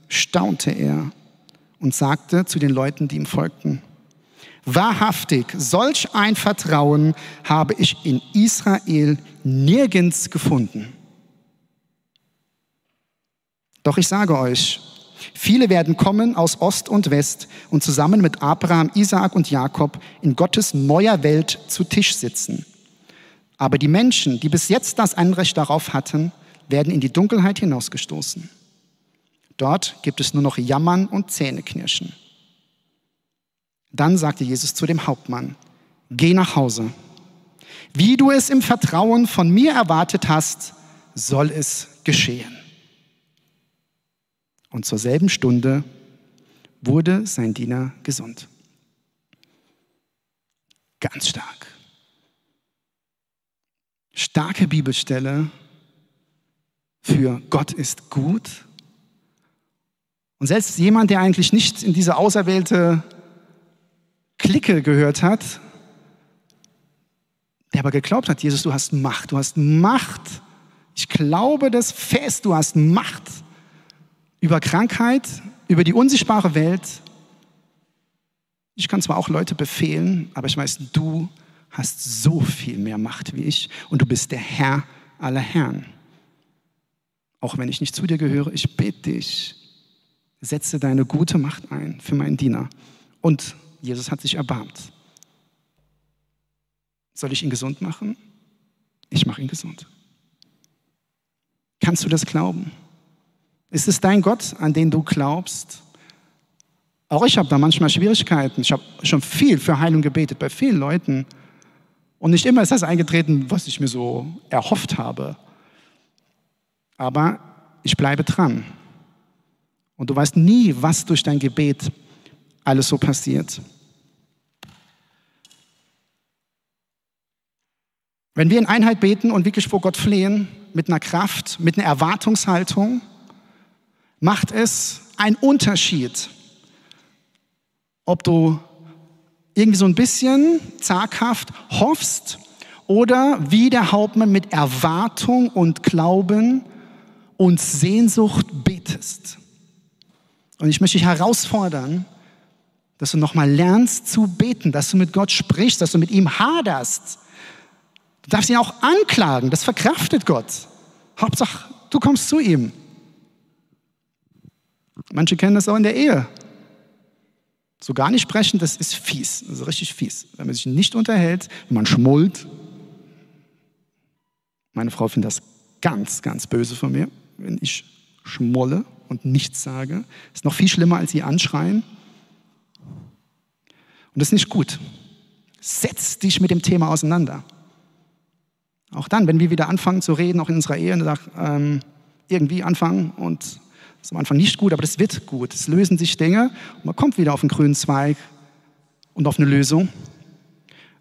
staunte 0.07 0.71
er 0.71 1.11
und 1.83 1.93
sagte 1.93 2.45
zu 2.45 2.57
den 2.57 2.71
Leuten, 2.71 3.07
die 3.07 3.17
ihm 3.17 3.25
folgten, 3.27 3.81
Wahrhaftig, 4.65 5.47
solch 5.57 6.15
ein 6.15 6.37
Vertrauen 6.37 7.15
habe 7.43 7.73
ich 7.77 7.97
in 8.05 8.21
Israel 8.33 9.17
nirgends 9.43 10.29
gefunden. 10.29 10.93
Doch 13.83 13.97
ich 13.97 14.07
sage 14.07 14.39
euch, 14.39 14.79
viele 15.33 15.69
werden 15.69 15.97
kommen 15.97 16.37
aus 16.37 16.61
Ost 16.61 16.87
und 16.87 17.09
West 17.09 17.49
und 17.71 17.83
zusammen 17.83 18.21
mit 18.21 18.41
Abraham, 18.41 18.89
Isaak 18.95 19.35
und 19.35 19.51
Jakob 19.51 20.01
in 20.21 20.37
Gottes 20.37 20.73
neuer 20.73 21.23
Welt 21.23 21.59
zu 21.67 21.83
Tisch 21.83 22.15
sitzen. 22.15 22.65
Aber 23.57 23.77
die 23.77 23.89
Menschen, 23.89 24.39
die 24.39 24.47
bis 24.47 24.69
jetzt 24.69 24.97
das 24.97 25.13
Anrecht 25.13 25.57
darauf 25.57 25.91
hatten, 25.91 26.31
werden 26.69 26.93
in 26.93 27.01
die 27.01 27.11
Dunkelheit 27.11 27.59
hinausgestoßen. 27.59 28.49
Dort 29.63 29.95
gibt 30.01 30.19
es 30.19 30.33
nur 30.33 30.43
noch 30.43 30.57
Jammern 30.57 31.07
und 31.07 31.31
Zähneknirschen. 31.31 32.11
Dann 33.93 34.17
sagte 34.17 34.43
Jesus 34.43 34.73
zu 34.73 34.85
dem 34.85 35.07
Hauptmann, 35.07 35.55
geh 36.11 36.33
nach 36.33 36.57
Hause. 36.57 36.91
Wie 37.93 38.17
du 38.17 38.29
es 38.29 38.49
im 38.49 38.61
Vertrauen 38.61 39.25
von 39.25 39.49
mir 39.49 39.71
erwartet 39.71 40.27
hast, 40.27 40.73
soll 41.15 41.49
es 41.49 41.87
geschehen. 42.03 42.57
Und 44.69 44.83
zur 44.83 44.97
selben 44.97 45.29
Stunde 45.29 45.85
wurde 46.81 47.25
sein 47.25 47.53
Diener 47.53 47.93
gesund. 48.03 48.49
Ganz 50.99 51.29
stark. 51.29 51.67
Starke 54.13 54.67
Bibelstelle 54.67 55.49
für 57.01 57.41
Gott 57.49 57.71
ist 57.71 58.09
gut. 58.09 58.65
Und 60.43 60.47
selbst 60.47 60.77
jemand, 60.77 61.09
der 61.09 61.21
eigentlich 61.21 61.53
nicht 61.53 61.83
in 61.83 61.93
diese 61.93 62.17
auserwählte 62.17 63.01
Clique 64.37 64.81
gehört 64.81 65.23
hat, 65.23 65.61
der 67.73 67.79
aber 67.79 67.91
geglaubt 67.91 68.27
hat, 68.27 68.43
Jesus, 68.43 68.61
du 68.61 68.73
hast 68.73 68.91
Macht, 68.91 69.31
du 69.31 69.37
hast 69.37 69.55
Macht. 69.55 70.19
Ich 70.95 71.07
glaube 71.07 71.71
das 71.71 71.93
fest, 71.93 72.43
du 72.43 72.53
hast 72.53 72.75
Macht 72.75 73.23
über 74.41 74.59
Krankheit, 74.59 75.29
über 75.69 75.85
die 75.85 75.93
unsichtbare 75.93 76.53
Welt. 76.55 77.01
Ich 78.75 78.89
kann 78.89 79.01
zwar 79.01 79.15
auch 79.15 79.29
Leute 79.29 79.55
befehlen, 79.55 80.29
aber 80.33 80.47
ich 80.47 80.57
weiß, 80.57 80.77
du 80.91 81.29
hast 81.69 82.21
so 82.21 82.41
viel 82.41 82.77
mehr 82.77 82.97
Macht 82.97 83.33
wie 83.33 83.43
ich 83.43 83.69
und 83.89 84.01
du 84.01 84.05
bist 84.05 84.33
der 84.33 84.39
Herr 84.39 84.83
aller 85.19 85.39
Herren. 85.39 85.85
Auch 87.39 87.57
wenn 87.57 87.69
ich 87.69 87.79
nicht 87.79 87.95
zu 87.95 88.05
dir 88.05 88.17
gehöre, 88.17 88.51
ich 88.51 88.75
bete 88.75 89.03
dich, 89.03 89.62
setze 90.43 90.77
deine 90.77 91.05
gute 91.05 91.37
Macht 91.37 91.71
ein 91.71 91.99
für 92.01 92.15
meinen 92.15 92.35
Diener. 92.35 92.69
Und 93.21 93.55
Jesus 93.81 94.11
hat 94.11 94.21
sich 94.21 94.35
erbarmt. 94.35 94.91
Soll 97.13 97.31
ich 97.31 97.43
ihn 97.43 97.49
gesund 97.49 97.81
machen? 97.81 98.17
Ich 99.09 99.25
mache 99.25 99.41
ihn 99.41 99.47
gesund. 99.47 99.87
Kannst 101.79 102.03
du 102.03 102.09
das 102.09 102.25
glauben? 102.25 102.71
Ist 103.69 103.87
es 103.87 104.01
dein 104.01 104.21
Gott, 104.21 104.55
an 104.59 104.73
den 104.73 104.91
du 104.91 105.01
glaubst? 105.01 105.81
Auch 107.07 107.25
ich 107.25 107.37
habe 107.37 107.47
da 107.47 107.57
manchmal 107.57 107.89
Schwierigkeiten. 107.89 108.61
Ich 108.61 108.71
habe 108.71 108.83
schon 109.03 109.21
viel 109.21 109.57
für 109.57 109.79
Heilung 109.79 110.01
gebetet 110.01 110.39
bei 110.39 110.49
vielen 110.49 110.77
Leuten. 110.77 111.25
Und 112.19 112.31
nicht 112.31 112.45
immer 112.45 112.61
ist 112.61 112.71
das 112.71 112.83
eingetreten, 112.83 113.49
was 113.49 113.67
ich 113.67 113.79
mir 113.79 113.87
so 113.87 114.27
erhofft 114.49 114.97
habe. 114.97 115.37
Aber 116.97 117.39
ich 117.83 117.95
bleibe 117.95 118.23
dran. 118.23 118.65
Und 120.03 120.09
du 120.09 120.17
weißt 120.17 120.35
nie, 120.35 120.75
was 120.81 121.05
durch 121.05 121.23
dein 121.23 121.39
Gebet 121.39 121.89
alles 122.65 122.89
so 122.89 122.97
passiert. 122.97 123.61
Wenn 128.35 128.49
wir 128.49 128.59
in 128.59 128.65
Einheit 128.65 128.99
beten 128.99 129.31
und 129.31 129.45
wirklich 129.45 129.69
vor 129.69 129.79
Gott 129.79 129.95
flehen, 129.95 130.49
mit 130.73 130.89
einer 130.89 130.99
Kraft, 130.99 131.61
mit 131.61 131.77
einer 131.77 131.87
Erwartungshaltung, 131.87 132.99
macht 134.19 134.51
es 134.51 135.03
einen 135.15 135.37
Unterschied, 135.37 136.29
ob 138.03 138.25
du 138.25 138.59
irgendwie 139.53 139.77
so 139.77 139.85
ein 139.85 139.95
bisschen 139.95 140.59
zaghaft 140.81 141.53
hoffst 141.69 142.39
oder 142.87 143.39
wie 143.49 143.69
der 143.69 143.93
Hauptmann 143.93 144.33
mit 144.33 144.51
Erwartung 144.51 145.47
und 145.47 145.81
Glauben 145.81 146.65
und 147.37 147.61
Sehnsucht 147.61 148.47
betest. 148.65 149.22
Und 150.63 150.69
ich 150.69 150.79
möchte 150.79 150.97
dich 150.97 151.05
herausfordern, 151.05 152.05
dass 152.97 153.11
du 153.11 153.17
nochmal 153.17 153.51
lernst 153.51 154.07
zu 154.07 154.27
beten, 154.27 154.71
dass 154.71 154.89
du 154.89 154.95
mit 154.95 155.11
Gott 155.11 155.29
sprichst, 155.29 155.81
dass 155.81 155.91
du 155.91 155.97
mit 155.97 156.09
ihm 156.09 156.39
haderst, 156.39 157.19
Du 158.23 158.29
darfst 158.29 158.49
ihn 158.49 158.55
auch 158.55 158.81
anklagen, 158.81 159.49
das 159.49 159.63
verkraftet 159.63 160.25
Gott. 160.25 160.67
Hauptsache, 161.19 161.73
du 161.89 161.99
kommst 161.99 162.29
zu 162.29 162.39
ihm. 162.39 162.71
Manche 165.11 165.35
kennen 165.35 165.55
das 165.55 165.67
auch 165.67 165.75
in 165.75 165.83
der 165.83 165.95
Ehe. 165.95 166.27
So 167.81 167.93
gar 167.93 168.09
nicht 168.09 168.21
sprechen, 168.21 168.59
das 168.59 168.77
ist 168.77 168.95
fies, 168.95 169.43
das 169.45 169.59
ist 169.59 169.67
richtig 169.67 169.93
fies. 169.93 170.27
Wenn 170.37 170.45
man 170.45 170.55
sich 170.55 170.65
nicht 170.65 170.95
unterhält, 170.95 171.49
wenn 171.67 171.75
man 171.75 171.85
schmollt. 171.85 172.47
Meine 174.71 174.89
Frau 174.89 175.09
findet 175.09 175.27
das 175.27 175.41
ganz, 175.81 176.21
ganz 176.21 176.47
böse 176.47 176.75
von 176.75 176.93
mir, 176.93 177.09
wenn 177.37 177.57
ich 177.61 177.83
schmolle 178.23 178.85
und 179.13 179.25
nichts 179.25 179.63
sage. 179.63 180.03
Das 180.31 180.39
ist 180.39 180.45
noch 180.45 180.53
viel 180.53 180.67
schlimmer, 180.67 180.97
als 180.97 181.11
sie 181.11 181.23
anschreien. 181.23 181.83
Und 184.13 184.19
das 184.19 184.29
ist 184.29 184.33
nicht 184.33 184.49
gut. 184.49 184.79
Setz 185.61 186.19
dich 186.19 186.41
mit 186.41 186.51
dem 186.51 186.61
Thema 186.61 186.89
auseinander. 186.89 187.43
Auch 188.91 189.07
dann, 189.07 189.27
wenn 189.27 189.39
wir 189.39 189.49
wieder 189.49 189.69
anfangen 189.69 190.01
zu 190.01 190.13
reden, 190.13 190.39
auch 190.39 190.49
in 190.49 190.55
unserer 190.55 190.77
Ehe, 190.77 190.93
und 190.93 191.19
ähm, 191.37 191.79
irgendwie 192.27 192.63
anfangen 192.63 193.11
und 193.11 193.43
das 193.43 194.09
ist 194.09 194.11
am 194.11 194.17
Anfang 194.17 194.37
nicht 194.37 194.57
gut, 194.57 194.73
aber 194.73 194.81
das 194.81 194.99
wird 194.99 195.25
gut. 195.25 195.53
Es 195.53 195.67
lösen 195.67 195.97
sich 195.97 196.17
Dinge 196.17 196.51
und 196.77 196.85
man 196.85 196.95
kommt 196.95 197.17
wieder 197.17 197.33
auf 197.33 197.41
einen 197.41 197.49
grünen 197.49 197.73
Zweig 197.73 198.17
und 199.13 199.27
auf 199.27 199.39
eine 199.39 199.47
Lösung. 199.47 199.87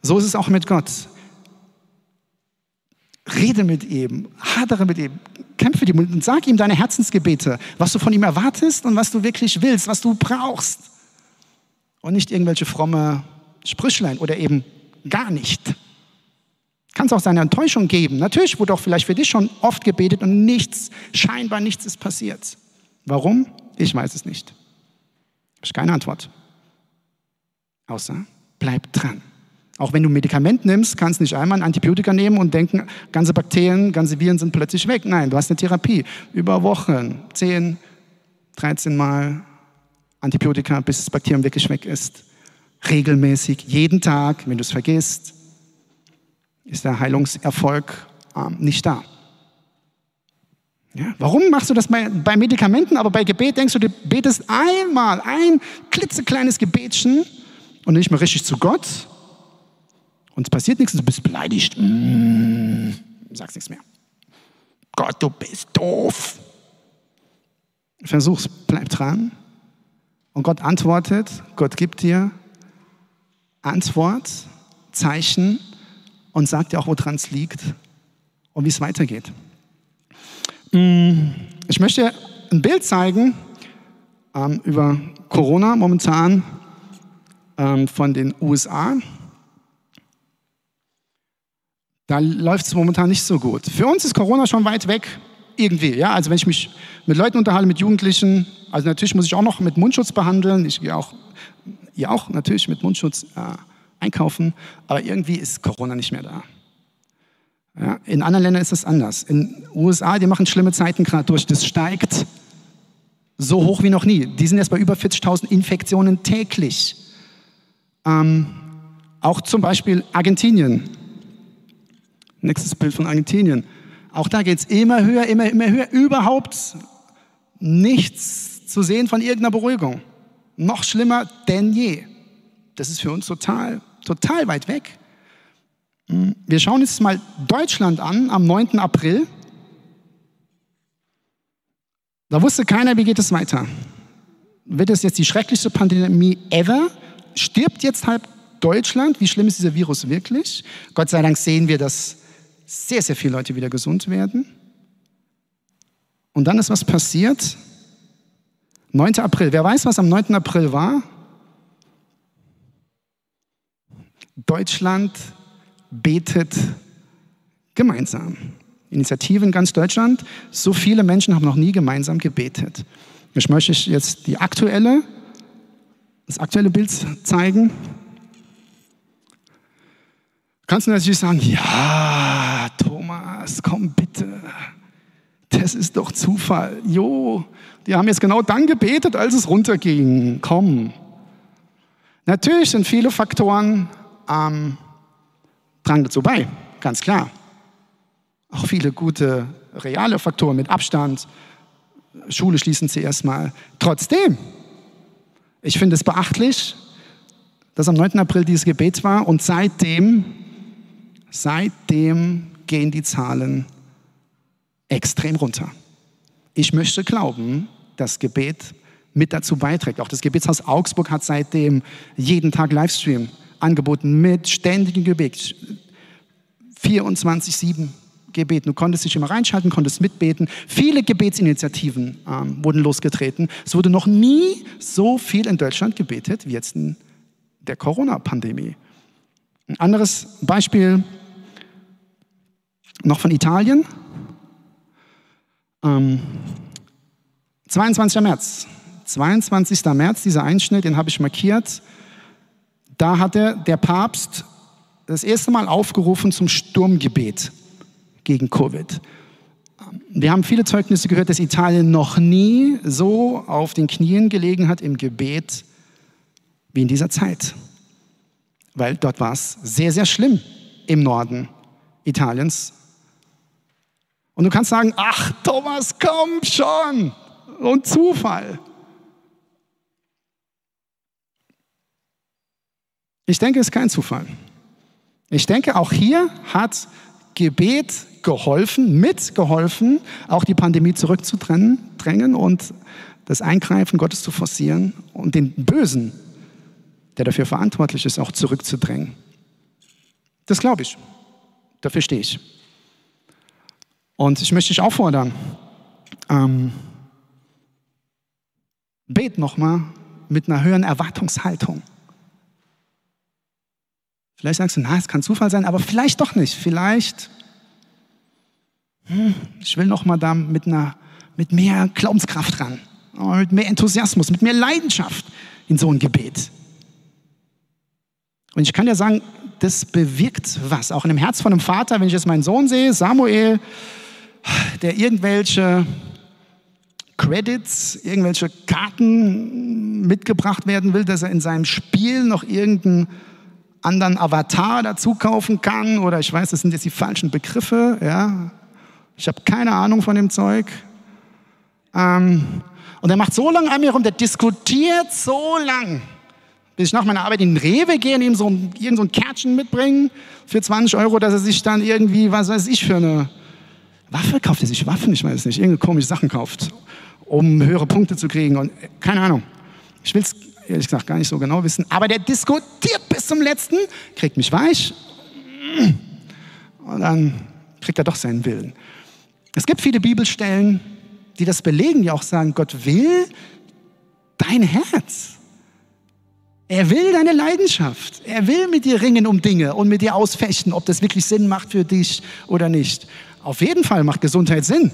So 0.03 0.19
ist 0.19 0.25
es 0.25 0.37
auch 0.37 0.49
mit 0.49 0.67
Gott. 0.67 1.09
Rede 3.27 3.65
mit 3.65 3.85
ihm, 3.85 4.29
hadere 4.39 4.85
mit 4.85 4.99
ihm, 4.99 5.13
kämpfe 5.57 5.81
mit 5.81 5.91
ihm 5.91 5.99
und 5.99 6.25
sag 6.25 6.47
ihm 6.47 6.57
deine 6.57 6.75
Herzensgebete, 6.75 7.59
was 7.79 7.93
du 7.93 7.99
von 7.99 8.13
ihm 8.13 8.25
erwartest 8.25 8.85
und 8.85 8.97
was 8.97 9.11
du 9.11 9.23
wirklich 9.23 9.63
willst, 9.63 9.87
was 9.87 10.01
du 10.01 10.15
brauchst. 10.15 10.91
Und 12.01 12.15
nicht 12.15 12.33
irgendwelche 12.33 12.65
fromme 12.65 13.23
Sprüchlein 13.65 14.19
oder 14.19 14.37
eben 14.37 14.65
gar 15.09 15.31
nicht. 15.31 15.75
Kann 16.95 17.07
es 17.07 17.13
auch 17.13 17.21
seine 17.21 17.41
Enttäuschung 17.41 17.89
geben. 17.89 18.19
Natürlich 18.19 18.59
wurde 18.59 18.75
auch 18.75 18.81
vielleicht 18.81 19.07
für 19.07 19.15
dich 19.15 19.29
schon 19.29 19.49
oft 19.61 19.85
gebetet 19.85 20.23
und 20.23 20.45
nichts, 20.45 20.91
scheinbar 21.15 21.61
nichts 21.61 21.87
ist 21.87 22.01
passiert. 22.01 22.59
Warum? 23.07 23.47
Ich 23.77 23.95
weiß 23.95 24.15
es 24.15 24.25
nicht. 24.25 24.53
Ich 25.63 25.73
keine 25.73 25.93
Antwort. 25.93 26.29
Außer 27.87 28.27
bleib 28.59 28.93
dran. 28.93 29.23
Auch 29.79 29.93
wenn 29.93 30.03
du 30.03 30.09
ein 30.09 30.13
Medikament 30.13 30.65
nimmst, 30.65 30.97
kannst 30.97 31.21
du 31.21 31.25
nicht 31.25 31.35
einmal 31.35 31.59
ein 31.59 31.63
Antibiotika 31.63 32.13
nehmen 32.13 32.37
und 32.39 32.53
denken, 32.53 32.87
ganze 33.11 33.33
Bakterien, 33.33 33.91
ganze 33.91 34.21
Viren 34.21 34.39
sind 34.39 34.53
plötzlich 34.53 34.87
weg. 34.87 35.05
Nein, 35.05 35.31
du 35.31 35.37
hast 35.37 35.51
eine 35.51 35.57
Therapie 35.57 36.05
über 36.35 36.63
Wochen, 36.63 37.23
10, 37.33 37.79
13 38.57 38.97
Mal 38.97 39.43
Antibiotika, 40.21 40.81
bis 40.81 40.99
das 40.99 41.11
Bakterium 41.11 41.43
wirklich 41.43 41.69
weg 41.71 41.87
ist. 41.87 42.25
Regelmäßig, 42.89 43.65
jeden 43.67 44.01
Tag, 44.01 44.47
wenn 44.47 44.59
du 44.59 44.63
es 44.63 44.73
vergisst, 44.73 45.35
ist 46.65 46.85
der 46.85 47.01
Heilungserfolg 47.01 48.07
ähm, 48.37 48.57
nicht 48.59 48.85
da. 48.85 49.03
Ja, 50.95 51.15
warum 51.19 51.49
machst 51.51 51.71
du 51.71 51.75
das 51.75 51.89
bei, 51.89 52.11
bei, 52.11 52.37
Medikamenten, 52.37 52.99
aber 52.99 53.11
bei 53.11 53.25
Gebet 53.25 53.57
denkst 53.57 53.73
du, 53.73 53.79
du 53.79 53.89
betest 53.89 54.45
einmal 54.49 55.23
ein 55.23 55.59
klitzekleines 55.91 56.59
Gebetchen 56.59 57.25
und 57.87 57.95
nicht 57.95 58.11
mehr 58.11 58.21
richtig 58.21 58.45
zu 58.45 58.59
Gott 58.59 58.87
und 60.35 60.47
es 60.47 60.51
passiert 60.51 60.79
nichts 60.79 60.95
du 60.95 61.03
bist 61.03 61.23
beleidigt. 61.23 61.77
Mm, 61.79 62.91
sagst 63.33 63.57
nichts 63.57 63.69
mehr. 63.71 63.81
Gott, 64.97 65.17
du 65.21 65.31
bist 65.31 65.69
doof. 65.73 66.39
Versuch's, 68.03 68.49
bleib 68.49 68.89
dran. 68.89 69.33
Und 70.33 70.43
Gott 70.43 70.61
antwortet, 70.63 71.31
Gott 71.57 71.77
gibt 71.77 72.03
dir 72.03 72.31
Antwort, 73.61 74.31
Zeichen 74.93 75.61
und 76.33 76.49
sagt 76.49 76.73
dir 76.73 76.79
auch, 76.79 76.87
woran 76.87 77.15
es 77.15 77.31
liegt 77.31 77.61
und 78.53 78.65
wie 78.65 78.71
es 78.71 78.81
weitergeht. 78.81 79.31
Mm, 80.73 81.31
ich 81.69 81.81
möchte 81.81 82.13
ein 82.51 82.63
Bild 82.63 82.83
zeigen 82.85 83.35
ähm, 84.35 84.61
über 84.65 84.99
Corona 85.29 85.77
momentan. 85.77 86.43
ähm, 87.59 87.89
von 87.89 88.15
den 88.15 88.35
USA. 88.41 88.97
Da 92.07 92.19
läuft 92.19 92.67
es 92.67 92.75
momentan 92.75 93.09
nicht 93.09 93.23
so 93.23 93.39
gut. 93.39 93.67
Für 93.67 93.87
uns 93.87 94.05
ist 94.05 94.15
Corona 94.15 94.47
schon 94.47 94.65
weit 94.65 94.89
weg, 94.89 95.07
irgendwie. 95.57 95.95
Ja? 95.97 96.13
Also 96.13 96.31
wenn 96.31 96.37
ich 96.37 96.47
mich 96.47 96.71
mit 97.07 97.17
Leuten 97.17 97.39
unterhalte, 97.39 97.67
mit 97.67 97.79
Jugendlichen, 97.79 98.47
also 98.71 98.89
natürlich 98.89 99.15
muss 99.15 99.27
ich 99.27 99.35
auch 99.35 99.43
noch 99.43 99.61
mit 99.61 99.77
Mundschutz 99.77 100.13
behandeln. 100.13 100.65
Ich 100.65 100.81
gehe 100.81 100.95
auch, 100.95 101.15
ihr 101.95 102.11
auch 102.11 102.29
natürlich 102.29 102.69
mit 102.69 102.83
Mundschutz 102.83 103.25
äh, 103.37 103.41
einkaufen, 104.01 104.55
aber 104.87 105.03
irgendwie 105.03 105.37
ist 105.37 105.63
Corona 105.63 105.95
nicht 105.95 106.13
mehr 106.13 106.23
da. 106.23 106.43
Ja? 107.79 107.99
In 108.05 108.23
anderen 108.23 108.43
Ländern 108.43 108.63
ist 108.63 108.73
es 108.73 108.85
anders. 108.85 109.23
In 109.23 109.49
den 109.49 109.67
USA, 109.75 110.19
die 110.19 110.27
machen 110.27 110.47
schlimme 110.47 110.73
Zeiten 110.73 111.05
gerade 111.05 111.25
durch. 111.25 111.47
Das 111.47 111.65
steigt 111.65 112.27
so 113.39 113.65
hoch 113.65 113.83
wie 113.83 113.91
noch 113.91 114.05
nie. 114.05 114.27
Die 114.27 114.47
sind 114.47 114.59
jetzt 114.59 114.71
bei 114.71 114.79
über 114.79 114.95
40.000 114.95 115.51
Infektionen 115.51 116.23
täglich. 116.23 116.97
Ähm, 118.05 118.47
auch 119.21 119.41
zum 119.41 119.61
Beispiel 119.61 120.05
Argentinien. 120.13 120.89
Nächstes 122.43 122.75
Bild 122.75 122.93
von 122.93 123.07
Argentinien. 123.07 123.65
Auch 124.13 124.29
da 124.29 124.43
geht 124.43 124.59
es 124.59 124.65
immer 124.67 125.05
höher, 125.05 125.27
immer, 125.27 125.49
immer 125.49 125.71
höher. 125.71 125.91
Überhaupt 125.91 126.77
nichts 127.59 128.67
zu 128.67 128.83
sehen 128.83 129.09
von 129.09 129.21
irgendeiner 129.21 129.51
Beruhigung. 129.51 130.03
Noch 130.57 130.85
schlimmer 130.85 131.29
denn 131.49 131.73
je. 131.73 132.05
Das 132.75 132.91
ist 132.91 133.01
für 133.01 133.13
uns 133.13 133.27
total, 133.27 133.81
total 134.05 134.49
weit 134.49 134.69
weg. 134.69 134.99
Hm, 136.09 136.35
wir 136.47 136.59
schauen 136.59 136.81
uns 136.81 137.01
mal 137.01 137.21
Deutschland 137.47 138.01
an 138.01 138.29
am 138.29 138.47
9. 138.47 138.79
April. 138.79 139.27
Da 142.29 142.43
wusste 142.43 142.65
keiner, 142.65 142.97
wie 142.97 143.05
geht 143.05 143.19
es 143.19 143.31
weiter. 143.31 143.67
Wird 144.65 144.91
es 144.91 145.03
jetzt 145.03 145.19
die 145.19 145.25
schrecklichste 145.25 145.71
Pandemie 145.71 146.39
ever? 146.51 146.91
Stirbt 147.35 147.83
jetzt 147.83 148.07
halb 148.07 148.27
Deutschland? 148.61 149.21
Wie 149.21 149.29
schlimm 149.29 149.49
ist 149.49 149.59
dieser 149.59 149.75
Virus 149.75 150.09
wirklich? 150.09 150.65
Gott 150.95 151.11
sei 151.11 151.23
Dank 151.23 151.37
sehen 151.37 151.69
wir, 151.69 151.79
dass 151.79 152.22
sehr, 152.73 153.03
sehr 153.03 153.17
viele 153.17 153.35
Leute 153.35 153.55
wieder 153.55 153.69
gesund 153.69 154.09
werden. 154.09 154.47
Und 156.33 156.45
dann 156.45 156.59
ist 156.59 156.71
was 156.71 156.85
passiert. 156.85 157.59
9. 158.93 159.19
April. 159.19 159.53
Wer 159.53 159.63
weiß, 159.63 159.85
was 159.85 159.99
am 159.99 160.09
9. 160.09 160.35
April 160.35 160.73
war? 160.73 161.03
Deutschland 164.47 165.13
betet 165.91 166.57
gemeinsam. 167.75 168.39
Initiative 168.89 169.45
in 169.45 169.53
ganz 169.53 169.75
Deutschland. 169.75 170.25
So 170.51 170.73
viele 170.73 171.03
Menschen 171.03 171.35
haben 171.35 171.45
noch 171.45 171.57
nie 171.57 171.73
gemeinsam 171.73 172.17
gebetet. 172.17 172.87
Ich 173.35 173.51
möchte 173.51 173.73
jetzt 173.73 174.27
die 174.27 174.39
aktuelle, 174.39 175.03
das 176.27 176.39
aktuelle 176.39 176.71
Bild 176.71 176.91
zeigen. 177.23 177.71
Kannst 180.67 180.87
du 180.87 180.91
natürlich 180.91 181.19
sagen, 181.19 181.39
ja, 181.39 182.52
Thomas, 183.43 183.61
komm 183.61 183.91
bitte. 183.91 184.41
Das 185.49 185.75
ist 185.75 185.97
doch 185.97 186.13
Zufall. 186.13 186.81
Jo, 186.87 187.45
die 187.89 187.95
haben 187.97 188.07
jetzt 188.07 188.21
genau 188.21 188.41
dann 188.41 188.67
gebetet, 188.67 189.17
als 189.17 189.35
es 189.35 189.49
runterging. 189.49 190.39
Komm. 190.41 190.93
Natürlich 192.25 192.71
sind 192.71 192.87
viele 192.87 193.11
Faktoren 193.11 193.89
ähm, 194.29 194.79
tragen 195.83 196.05
dazu 196.05 196.23
bei, 196.23 196.47
ganz 196.79 197.01
klar. 197.01 197.31
Auch 198.53 198.67
viele 198.67 198.93
gute 198.93 199.49
reale 199.75 200.21
Faktoren 200.21 200.55
mit 200.55 200.71
Abstand. 200.71 201.27
Schule 202.29 202.59
schließen 202.59 202.87
sie 202.87 203.01
erstmal. 203.01 203.53
Trotzdem, 203.81 204.39
ich 205.63 205.81
finde 205.81 205.95
es 205.95 206.05
beachtlich, 206.05 206.77
dass 207.75 207.89
am 207.89 207.97
9. 207.97 208.21
April 208.21 208.45
dieses 208.45 208.65
Gebet 208.65 209.03
war 209.03 209.27
und 209.27 209.43
seitdem, 209.43 210.25
seitdem 211.31 212.52
gehen 212.73 212.91
die 212.91 213.03
Zahlen 213.03 213.67
extrem 214.89 215.37
runter. 215.37 215.71
Ich 216.55 216.73
möchte 216.73 217.05
glauben, 217.05 217.69
dass 217.97 218.19
Gebet 218.19 218.75
mit 219.13 219.35
dazu 219.35 219.57
beiträgt. 219.57 220.01
Auch 220.01 220.09
das 220.09 220.23
Gebetshaus 220.23 220.67
Augsburg 220.67 221.11
hat 221.11 221.23
seitdem 221.23 221.83
jeden 222.17 222.51
Tag 222.51 222.73
Livestream 222.73 223.29
angeboten 223.61 224.23
mit 224.23 224.49
ständigem 224.49 225.05
Gebet. 225.05 225.55
24-7 226.83 227.89
Gebet. 228.33 228.65
Du 228.65 228.73
konntest 228.73 229.05
dich 229.05 229.17
immer 229.17 229.29
reinschalten, 229.29 229.71
konntest 229.71 230.01
mitbeten. 230.01 230.49
Viele 230.67 231.03
Gebetsinitiativen 231.03 232.21
ähm, 232.27 232.65
wurden 232.65 232.83
losgetreten. 232.83 233.49
Es 233.67 233.75
wurde 233.75 233.91
noch 233.91 234.07
nie 234.07 234.65
so 234.79 235.19
viel 235.19 235.47
in 235.47 235.59
Deutschland 235.59 235.95
gebetet 235.95 236.47
wie 236.47 236.53
jetzt 236.53 236.75
in 236.75 236.97
der 237.61 237.77
Corona-Pandemie. 237.77 238.77
Ein 239.69 239.79
anderes 239.79 240.39
Beispiel 240.41 241.05
noch 243.05 243.21
von 243.21 243.31
Italien. 243.31 243.85
Ähm, 245.83 246.21
22. 247.69 248.21
März. 248.21 248.67
22. 249.05 249.85
März, 249.87 250.23
dieser 250.23 250.45
Einschnitt, 250.45 250.85
den 250.85 250.97
habe 250.97 251.09
ich 251.09 251.21
markiert. 251.21 251.83
Da 252.99 253.19
hatte 253.19 253.59
der 253.67 253.77
Papst 253.77 254.45
das 255.07 255.25
erste 255.25 255.51
Mal 255.51 255.69
aufgerufen 255.69 256.33
zum 256.33 256.49
Sturmgebet 256.49 257.53
gegen 258.25 258.51
Covid. 258.51 259.01
Wir 260.09 260.31
haben 260.31 260.45
viele 260.45 260.65
Zeugnisse 260.65 261.09
gehört, 261.09 261.29
dass 261.29 261.39
Italien 261.39 261.91
noch 261.91 262.19
nie 262.19 262.79
so 262.85 263.39
auf 263.47 263.75
den 263.75 263.87
Knien 263.87 264.29
gelegen 264.29 264.69
hat 264.69 264.81
im 264.81 264.97
Gebet 264.97 265.65
wie 266.73 266.83
in 266.83 266.89
dieser 266.89 267.09
Zeit. 267.09 267.55
Weil 268.75 268.97
dort 268.97 269.21
war 269.21 269.33
es 269.33 269.59
sehr, 269.63 269.93
sehr 269.93 270.07
schlimm 270.07 270.41
im 270.87 271.03
Norden 271.03 271.49
Italiens. 272.05 272.73
Und 274.35 274.45
du 274.45 274.51
kannst 274.51 274.71
sagen, 274.71 274.93
ach 274.97 275.33
Thomas, 275.43 275.95
komm 275.99 276.43
schon, 276.43 277.13
und 277.59 277.87
Zufall. 277.87 278.59
Ich 283.27 283.39
denke, 283.39 283.61
es 283.61 283.69
ist 283.69 283.73
kein 283.73 283.89
Zufall. 283.89 284.27
Ich 285.31 285.47
denke, 285.47 285.77
auch 285.77 285.93
hier 285.93 286.29
hat 286.53 286.89
Gebet 287.35 288.07
geholfen, 288.23 289.01
mitgeholfen, 289.01 290.01
auch 290.29 290.45
die 290.45 290.55
Pandemie 290.55 290.95
zurückzudrängen 290.95 292.35
und 292.35 292.75
das 293.25 293.41
Eingreifen 293.41 293.99
Gottes 293.99 294.23
zu 294.23 294.31
forcieren 294.31 294.93
und 295.13 295.35
den 295.35 295.53
Bösen, 295.53 296.13
der 297.17 297.25
dafür 297.25 297.47
verantwortlich 297.47 298.05
ist, 298.05 298.19
auch 298.19 298.33
zurückzudrängen. 298.33 299.15
Das 300.47 300.59
glaube 300.59 300.83
ich. 300.83 300.99
Dafür 301.81 302.03
stehe 302.03 302.21
ich. 302.21 302.39
Und 304.17 304.41
ich 304.41 304.53
möchte 304.53 304.69
dich 304.69 304.81
auffordern, 304.81 305.33
ähm, 306.29 306.73
bet 309.07 309.39
nochmal 309.39 309.83
mit 310.29 310.49
einer 310.49 310.63
höheren 310.63 310.85
Erwartungshaltung. 310.85 311.83
Vielleicht 314.37 314.59
sagst 314.59 314.77
du, 314.77 314.81
na, 314.81 314.97
es 314.97 315.09
kann 315.09 315.23
Zufall 315.23 315.51
sein, 315.51 315.65
aber 315.65 315.79
vielleicht 315.79 316.21
doch 316.21 316.35
nicht. 316.35 316.55
Vielleicht, 316.55 317.31
hm, 319.05 319.35
ich 319.61 319.77
will 319.77 319.87
noch 319.87 320.05
mal 320.05 320.17
da 320.17 320.35
mit, 320.35 320.67
einer, 320.67 320.97
mit 321.37 321.53
mehr 321.53 321.89
Glaubenskraft 321.95 322.59
ran, 322.59 322.81
mit 323.13 323.53
mehr 323.53 323.67
Enthusiasmus, 323.69 324.31
mit 324.31 324.43
mehr 324.43 324.53
Leidenschaft 324.53 325.27
in 325.69 325.79
so 325.79 325.93
ein 325.93 325.99
Gebet. 325.99 326.51
Und 328.55 328.63
ich 328.63 328.73
kann 328.73 328.87
dir 328.87 328.97
sagen, 328.97 329.23
das 329.61 329.85
bewirkt 329.85 330.59
was. 330.69 330.91
Auch 330.91 331.05
in 331.05 331.11
dem 331.11 331.19
Herz 331.19 331.41
von 331.41 331.53
einem 331.53 331.61
Vater, 331.61 332.01
wenn 332.01 332.09
ich 332.09 332.13
jetzt 332.13 332.27
meinen 332.27 332.43
Sohn 332.43 332.69
sehe, 332.69 332.93
Samuel, 332.93 333.61
der 334.83 334.97
irgendwelche 334.97 335.87
Credits, 337.17 337.95
irgendwelche 338.03 338.51
Karten 338.67 340.07
mitgebracht 340.07 340.67
werden 340.67 340.93
will, 340.93 341.05
dass 341.05 341.23
er 341.23 341.31
in 341.31 341.41
seinem 341.41 341.65
Spiel 341.65 342.25
noch 342.25 342.43
irgendein 342.43 343.07
anderen 343.81 344.19
Avatar 344.19 344.83
dazu 344.83 345.15
kaufen 345.15 345.61
kann 345.61 345.99
oder 345.99 346.19
ich 346.19 346.33
weiß, 346.33 346.51
das 346.51 346.61
sind 346.61 346.73
jetzt 346.73 346.85
die 346.85 346.91
falschen 346.91 347.31
Begriffe, 347.31 347.99
ja. 348.01 348.51
Ich 349.17 349.29
habe 349.29 349.43
keine 349.45 349.73
Ahnung 349.73 350.03
von 350.03 350.17
dem 350.17 350.31
Zeug. 350.31 350.67
Ähm, 351.95 352.63
und 353.01 353.11
er 353.11 353.17
macht 353.17 353.35
so 353.35 353.51
lange 353.51 353.71
an 353.71 353.81
mir 353.81 353.91
rum, 353.91 354.03
der 354.03 354.13
diskutiert 354.13 355.13
so 355.13 355.59
lang, 355.65 356.01
bis 356.77 356.89
ich 356.89 356.93
nach 356.93 357.05
meiner 357.05 357.25
Arbeit 357.25 357.41
in 357.41 357.55
den 357.55 357.63
Rewe 357.63 357.99
gehe 357.99 358.17
und 358.17 358.23
ihm 358.23 358.35
so 358.35 358.49
ein, 358.49 358.73
irgend 358.79 358.97
so 358.97 359.03
ein 359.05 359.13
Kärtchen 359.13 359.55
mitbringe 359.55 360.11
für 360.47 360.61
20 360.61 360.97
Euro, 360.97 361.19
dass 361.19 361.35
er 361.35 361.39
sich 361.41 361.63
dann 361.63 361.83
irgendwie, 361.83 362.33
was 362.33 362.49
weiß 362.49 362.69
ich, 362.69 362.85
für 362.85 362.97
eine 362.97 363.29
Waffe 364.13 364.41
kauft. 364.41 364.63
Er 364.63 364.67
sich 364.67 364.87
Waffen, 364.87 365.13
ich 365.13 365.25
weiß 365.25 365.47
nicht, 365.47 365.59
irgendeine 365.59 365.79
komische 365.79 366.07
Sachen 366.07 366.29
kauft, 366.29 366.69
um 367.25 367.63
höhere 367.63 367.87
Punkte 367.87 368.17
zu 368.17 368.29
kriegen 368.29 368.57
und 368.57 368.71
keine 369.01 369.21
Ahnung. 369.21 369.43
Ich 370.05 370.15
will 370.15 370.23
es 370.23 370.35
ehrlich 370.69 370.87
gesagt 370.87 371.07
gar 371.07 371.19
nicht 371.19 371.29
so 371.29 371.39
genau 371.39 371.63
wissen, 371.65 371.85
aber 371.89 372.09
der 372.09 372.19
diskutiert 372.19 373.09
bis 373.09 373.27
zum 373.27 373.41
letzten, 373.41 373.77
kriegt 374.17 374.37
mich 374.37 374.53
weich 374.53 374.95
und 376.85 377.01
dann 377.01 377.47
kriegt 377.81 377.99
er 377.99 378.05
doch 378.05 378.17
seinen 378.17 378.45
Willen. 378.45 378.73
Es 379.55 379.67
gibt 379.67 379.81
viele 379.81 380.01
Bibelstellen, 380.01 380.81
die 381.39 381.45
das 381.45 381.63
belegen, 381.63 382.03
die 382.03 382.11
auch 382.11 382.23
sagen, 382.23 382.55
Gott 382.55 382.85
will 382.85 383.27
dein 384.39 384.63
Herz. 384.63 385.39
Er 386.73 386.89
will 386.89 387.13
deine 387.13 387.33
Leidenschaft. 387.33 388.23
Er 388.25 388.47
will 388.47 388.67
mit 388.67 388.87
dir 388.87 389.03
ringen 389.03 389.27
um 389.27 389.43
Dinge 389.43 389.75
und 389.75 389.89
mit 389.89 390.01
dir 390.01 390.15
ausfechten, 390.15 390.73
ob 390.73 390.87
das 390.87 391.03
wirklich 391.03 391.27
Sinn 391.27 391.47
macht 391.47 391.71
für 391.71 391.85
dich 391.85 392.23
oder 392.47 392.71
nicht. 392.71 393.07
Auf 393.43 393.61
jeden 393.61 393.85
Fall 393.85 394.05
macht 394.05 394.23
Gesundheit 394.23 394.65
Sinn. 394.65 394.91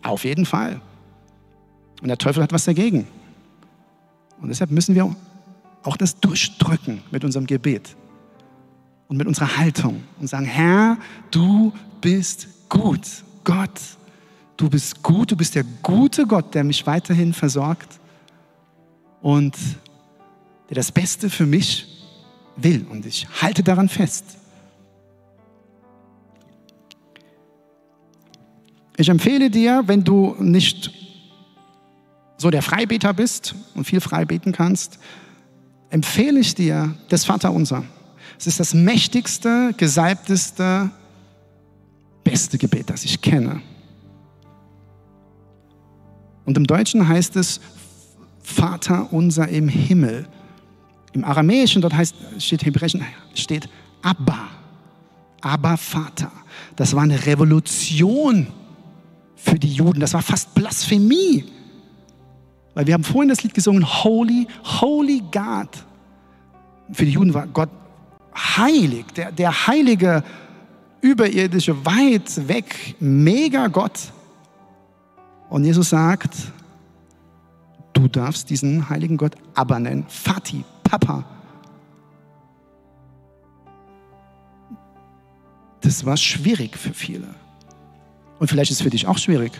Auf 0.00 0.24
jeden 0.24 0.46
Fall. 0.46 0.80
Und 2.00 2.08
der 2.08 2.16
Teufel 2.16 2.42
hat 2.42 2.54
was 2.54 2.64
dagegen. 2.64 3.06
Und 4.40 4.48
deshalb 4.48 4.70
müssen 4.70 4.94
wir 4.94 5.14
auch 5.82 5.96
das 5.98 6.18
durchdrücken 6.18 7.02
mit 7.10 7.22
unserem 7.22 7.46
Gebet 7.46 7.94
und 9.08 9.18
mit 9.18 9.26
unserer 9.26 9.58
Haltung 9.58 10.02
und 10.18 10.26
sagen, 10.26 10.46
Herr, 10.46 10.96
du 11.30 11.74
bist 12.00 12.48
gut. 12.70 13.06
Gott, 13.44 13.78
du 14.56 14.70
bist 14.70 15.02
gut, 15.02 15.32
du 15.32 15.36
bist 15.36 15.54
der 15.54 15.64
gute 15.82 16.26
Gott, 16.26 16.54
der 16.54 16.64
mich 16.64 16.86
weiterhin 16.86 17.34
versorgt 17.34 18.00
und 19.20 19.54
der 20.72 20.76
das 20.76 20.90
Beste 20.90 21.28
für 21.28 21.44
mich 21.44 21.86
will. 22.56 22.86
Und 22.88 23.04
ich 23.04 23.26
halte 23.42 23.62
daran 23.62 23.90
fest. 23.90 24.24
Ich 28.96 29.10
empfehle 29.10 29.50
dir, 29.50 29.82
wenn 29.84 30.02
du 30.02 30.34
nicht 30.38 30.90
so 32.38 32.48
der 32.48 32.62
Freibeter 32.62 33.12
bist 33.12 33.54
und 33.74 33.84
viel 33.84 34.00
freibeten 34.00 34.52
kannst, 34.52 34.98
empfehle 35.90 36.40
ich 36.40 36.54
dir 36.54 36.94
das 37.10 37.26
Vaterunser. 37.26 37.84
Es 38.38 38.46
ist 38.46 38.58
das 38.58 38.72
mächtigste, 38.72 39.74
gesalbteste, 39.76 40.90
beste 42.24 42.56
Gebet, 42.56 42.88
das 42.88 43.04
ich 43.04 43.20
kenne. 43.20 43.60
Und 46.46 46.56
im 46.56 46.66
Deutschen 46.66 47.06
heißt 47.06 47.36
es 47.36 47.60
Vater 48.42 49.12
unser 49.12 49.48
im 49.48 49.68
Himmel. 49.68 50.26
Im 51.12 51.24
Aramäischen, 51.24 51.82
dort 51.82 51.94
heißt, 51.94 52.14
steht 52.38 52.64
Hebräischen, 52.64 53.04
steht 53.34 53.68
Abba. 54.02 54.48
Abba 55.40 55.76
Vater. 55.76 56.30
Das 56.76 56.94
war 56.94 57.02
eine 57.02 57.26
Revolution 57.26 58.46
für 59.36 59.58
die 59.58 59.72
Juden. 59.72 60.00
Das 60.00 60.14
war 60.14 60.22
fast 60.22 60.54
Blasphemie. 60.54 61.44
Weil 62.74 62.86
wir 62.86 62.94
haben 62.94 63.04
vorhin 63.04 63.28
das 63.28 63.42
Lied 63.42 63.52
gesungen, 63.52 63.84
Holy, 64.04 64.46
Holy 64.80 65.22
God. 65.30 65.68
Für 66.92 67.04
die 67.04 67.12
Juden 67.12 67.34
war 67.34 67.46
Gott 67.46 67.70
heilig, 68.34 69.06
der, 69.14 69.32
der 69.32 69.66
heilige, 69.66 70.22
überirdische, 71.00 71.84
weit 71.84 72.48
weg, 72.48 72.94
mega 73.00 73.66
Gott. 73.66 73.98
Und 75.50 75.64
Jesus 75.64 75.90
sagt, 75.90 76.34
du 78.02 78.08
darfst 78.08 78.50
diesen 78.50 78.88
heiligen 78.88 79.16
Gott 79.16 79.36
aber 79.54 79.78
nennen, 79.78 80.04
Vati, 80.08 80.64
Papa. 80.82 81.24
Das 85.80 86.04
war 86.04 86.16
schwierig 86.16 86.76
für 86.76 86.92
viele. 86.94 87.28
Und 88.38 88.48
vielleicht 88.48 88.70
ist 88.70 88.78
es 88.78 88.82
für 88.82 88.90
dich 88.90 89.06
auch 89.06 89.18
schwierig, 89.18 89.52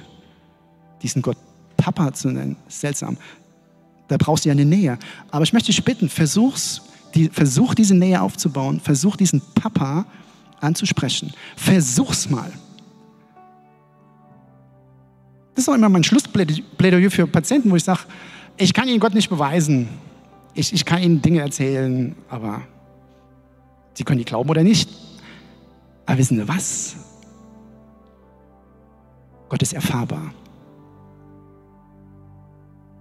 diesen 1.03 1.23
Gott 1.23 1.37
Papa 1.77 2.13
zu 2.13 2.31
nennen. 2.31 2.57
Seltsam. 2.69 3.17
Da 4.09 4.17
brauchst 4.17 4.45
du 4.45 4.49
ja 4.49 4.53
eine 4.53 4.65
Nähe. 4.65 4.99
Aber 5.31 5.45
ich 5.45 5.53
möchte 5.53 5.69
dich 5.69 5.85
bitten, 5.85 6.09
versuch's, 6.09 6.83
die, 7.15 7.29
versuch 7.29 7.75
diese 7.75 7.95
Nähe 7.95 8.21
aufzubauen. 8.21 8.81
Versuch 8.81 9.17
diesen 9.17 9.41
Papa 9.55 10.07
anzusprechen. 10.61 11.33
Versuch's 11.57 12.29
mal. 12.29 12.53
Das 15.55 15.65
ist 15.65 15.69
auch 15.69 15.75
immer 15.75 15.89
mein 15.89 16.05
Schlussplädoyer 16.05 17.11
für 17.11 17.27
Patienten, 17.27 17.71
wo 17.71 17.77
ich 17.77 17.85
sage, 17.85 18.01
ich 18.57 18.75
kann 18.75 18.88
Ihnen 18.88 19.01
Gott 19.01 19.15
nicht 19.15 19.31
beweisen. 19.31 19.88
Ich, 20.55 20.73
ich 20.73 20.85
kann 20.85 21.03
Ihnen 21.03 21.23
Dinge 21.23 21.41
erzählen, 21.41 22.15
aber 22.29 22.62
Sie 23.95 24.05
können 24.05 24.19
die 24.19 24.25
glauben 24.25 24.49
oder 24.49 24.62
nicht. 24.62 24.88
Aber 26.07 26.19
wissen 26.19 26.38
Sie 26.38 26.49
was? 26.49 26.97
Gott 29.49 29.62
ist 29.62 29.75
erfahrbar. 29.75 30.33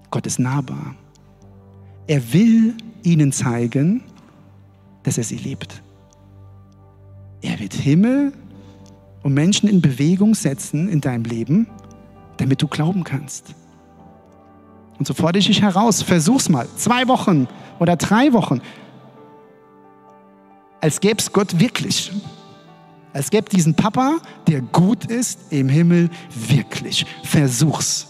Gott 0.10 0.28
ist 0.28 0.40
nahbar. 0.40 0.96
Er 2.08 2.34
will 2.34 2.76
ihnen 3.04 3.32
zeigen, 3.32 4.04
dass 5.04 5.18
er 5.18 5.24
sie 5.24 5.38
liebt. 5.38 5.82
Er 7.42 7.58
wird 7.60 7.74
Himmel 7.74 8.34
und 9.24 9.34
Menschen 9.34 9.70
in 9.70 9.82
Bewegung 9.82 10.36
setzen 10.36 10.90
in 10.90 11.00
deinem 11.00 11.24
Leben, 11.24 11.68
damit 12.38 12.62
du 12.62 12.68
glauben 12.68 13.06
kannst. 13.06 13.56
Und 15.02 15.08
so 15.08 15.16
fordere 15.16 15.40
ich 15.40 15.48
dich 15.48 15.64
heraus, 15.64 16.04
versuch's 16.04 16.48
mal, 16.48 16.68
zwei 16.76 17.08
Wochen 17.08 17.48
oder 17.80 17.96
drei 17.96 18.34
Wochen, 18.34 18.62
als 20.80 21.00
gäbe 21.00 21.18
es 21.18 21.34
Gott 21.34 21.60
wirklich. 21.60 22.12
Als 23.12 23.32
gäbe 23.32 23.50
diesen 23.50 23.74
Papa, 23.74 24.18
der 24.46 24.62
gut 24.62 25.06
ist 25.06 25.52
im 25.52 25.70
Himmel, 25.70 26.12
wirklich. 26.36 27.08
Versuch's. 27.24 28.06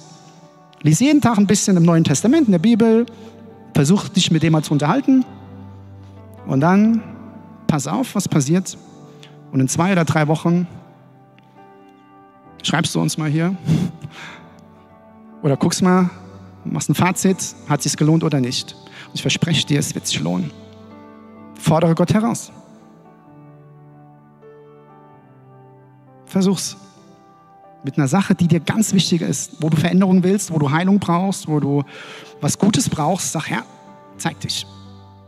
Lies 0.81 0.99
jeden 0.99 1.21
Tag 1.21 1.37
ein 1.37 1.47
bisschen 1.47 1.77
im 1.77 1.83
Neuen 1.83 2.03
Testament, 2.03 2.47
in 2.47 2.51
der 2.51 2.59
Bibel. 2.59 3.05
Versuch 3.73 4.09
dich 4.09 4.29
mit 4.29 4.43
dem 4.43 4.51
mal 4.51 4.61
zu 4.61 4.73
unterhalten. 4.73 5.23
Und 6.45 6.59
dann 6.59 7.01
pass 7.67 7.87
auf, 7.87 8.15
was 8.15 8.27
passiert. 8.27 8.77
Und 9.53 9.61
in 9.61 9.69
zwei 9.69 9.93
oder 9.93 10.03
drei 10.03 10.27
Wochen 10.27 10.67
schreibst 12.63 12.93
du 12.95 12.99
uns 12.99 13.17
mal 13.17 13.29
hier. 13.29 13.55
Oder 15.41 15.55
guckst 15.55 15.81
mal, 15.81 16.09
machst 16.65 16.89
ein 16.89 16.95
Fazit, 16.95 17.55
hat 17.67 17.79
es 17.79 17.83
sich 17.83 17.97
gelohnt 17.97 18.23
oder 18.23 18.39
nicht. 18.39 18.75
Und 19.07 19.15
ich 19.15 19.21
verspreche 19.21 19.65
dir, 19.65 19.79
es 19.79 19.93
wird 19.95 20.07
sich 20.07 20.19
lohnen. 20.19 20.51
Fordere 21.55 21.95
Gott 21.95 22.13
heraus. 22.13 22.51
Versuch's 26.25 26.77
mit 27.83 27.97
einer 27.97 28.07
Sache, 28.07 28.35
die 28.35 28.47
dir 28.47 28.59
ganz 28.59 28.93
wichtig 28.93 29.21
ist, 29.21 29.61
wo 29.61 29.69
du 29.69 29.77
Veränderung 29.77 30.23
willst, 30.23 30.51
wo 30.51 30.59
du 30.59 30.69
Heilung 30.69 30.99
brauchst, 30.99 31.47
wo 31.47 31.59
du 31.59 31.83
was 32.39 32.57
Gutes 32.57 32.89
brauchst, 32.89 33.31
sag 33.31 33.49
Herr, 33.49 33.63
zeig 34.17 34.39
dich. 34.39 34.65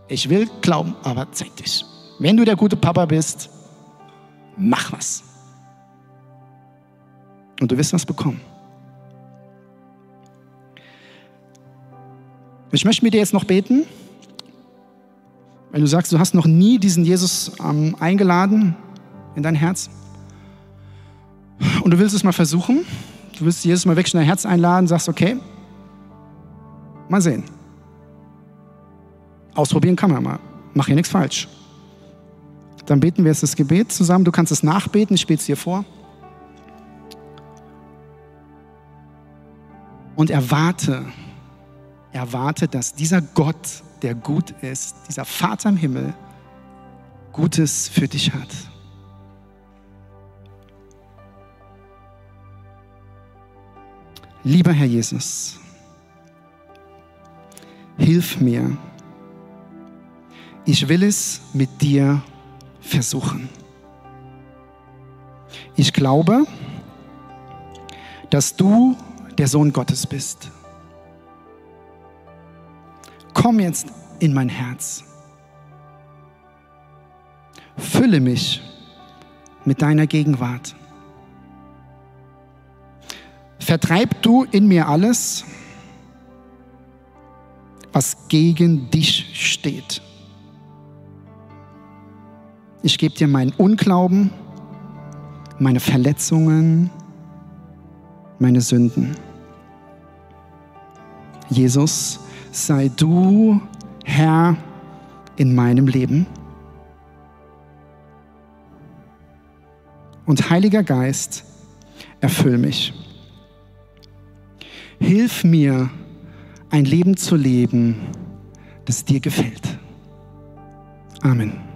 Ich 0.08 0.30
will 0.30 0.48
glauben, 0.62 0.96
aber 1.04 1.32
zeig 1.32 1.56
dich. 1.56 1.84
Wenn 2.20 2.38
du 2.38 2.46
der 2.46 2.56
gute 2.56 2.76
Papa 2.76 3.06
bist, 3.06 3.50
mach 4.56 4.92
was. 4.92 5.24
Und 7.60 7.72
du 7.72 7.78
wirst 7.78 7.94
was 7.94 8.06
bekommen. 8.06 8.40
Ich 12.74 12.86
möchte 12.86 13.06
mit 13.06 13.14
dir 13.14 13.20
jetzt 13.20 13.34
noch 13.34 13.44
beten. 13.44 13.84
Wenn 15.72 15.82
du 15.82 15.88
sagst, 15.88 16.12
du 16.12 16.18
hast 16.18 16.34
noch 16.34 16.48
nie 16.48 16.80
diesen 16.80 17.06
Jesus 17.06 17.52
ähm, 17.64 17.96
eingeladen 18.00 18.76
in 19.36 19.44
dein 19.44 19.56
Herz, 19.56 19.90
und 21.84 21.92
du 21.92 22.00
willst 22.00 22.16
es 22.16 22.24
mal 22.24 22.32
versuchen, 22.32 22.86
du 23.38 23.46
willst 23.46 23.64
jedes 23.64 23.86
Mal 23.86 23.96
wirklich 23.96 24.14
in 24.14 24.20
dein 24.20 24.26
Herz 24.26 24.46
einladen, 24.46 24.88
sagst, 24.88 25.08
okay, 25.08 25.38
mal 27.10 27.22
sehen. 27.22 27.44
Ausprobieren 29.54 29.96
kann 29.96 30.12
man 30.12 30.24
mal. 30.24 30.40
Mach 30.74 30.88
hier 30.88 30.96
nichts 30.96 31.12
falsch. 31.12 31.48
Dann 32.88 33.00
beten 33.00 33.24
wir 33.24 33.32
jetzt 33.32 33.44
das 33.44 33.56
Gebet 33.56 33.92
zusammen. 33.92 34.26
Du 34.26 34.32
kannst 34.32 34.52
es 34.52 34.64
nachbeten, 34.64 35.16
ich 35.16 35.28
bete 35.28 35.40
es 35.40 35.46
dir 35.46 35.58
vor. 35.58 35.86
Und 40.16 40.32
erwarte, 40.32 41.06
erwarte, 42.14 42.68
dass 42.68 42.94
dieser 42.94 43.22
Gott, 43.22 43.84
der 44.02 44.16
gut 44.16 44.52
ist, 44.62 44.96
dieser 45.10 45.26
Vater 45.26 45.70
im 45.70 45.78
Himmel, 45.78 46.14
Gutes 47.32 47.90
für 47.90 48.08
dich 48.08 48.32
hat. 48.32 48.50
Lieber 54.44 54.72
Herr 54.72 54.86
Jesus, 54.86 55.60
hilf 57.98 58.40
mir. 58.40 58.78
Ich 60.66 60.88
will 60.88 61.04
es 61.04 61.42
mit 61.54 61.82
dir 61.82 62.22
versuchen. 62.82 63.50
Ich 65.76 65.92
glaube, 65.92 66.46
dass 68.30 68.56
du 68.56 68.96
der 69.38 69.48
Sohn 69.48 69.74
Gottes 69.74 70.06
bist. 70.06 70.52
Komm 73.44 73.60
jetzt 73.60 73.88
in 74.20 74.34
mein 74.34 74.48
Herz. 74.48 75.04
Fülle 77.76 78.22
mich 78.22 78.62
mit 79.66 79.82
deiner 79.82 80.08
Gegenwart. 80.08 80.74
Vertreib 83.60 84.22
du 84.22 84.46
in 84.46 84.70
mir 84.70 84.88
alles, 84.88 85.44
was 87.92 88.30
gegen 88.30 88.90
dich 88.92 89.32
steht. 89.34 90.02
Ich 92.82 92.98
gebe 92.98 93.14
dir 93.14 93.28
meinen 93.28 93.52
Unglauben, 93.52 94.32
meine 95.60 95.82
Verletzungen, 95.82 96.90
meine 98.40 98.62
Sünden. 98.62 99.18
Jesus, 101.50 102.23
sei 102.54 102.90
du 102.96 103.60
Herr 104.06 104.56
in 105.36 105.56
meinem 105.56 105.88
Leben. 105.88 106.28
Und 110.26 110.50
Heiliger 110.50 110.84
Geist, 110.84 111.44
erfüll 112.22 112.58
mich. 112.58 112.94
Hilf 115.00 115.44
mir, 115.44 115.90
ein 116.70 116.86
Leben 116.86 117.18
zu 117.18 117.36
leben, 117.36 117.96
das 118.86 119.04
dir 119.04 119.20
gefällt. 119.20 119.78
Amen. 121.22 121.73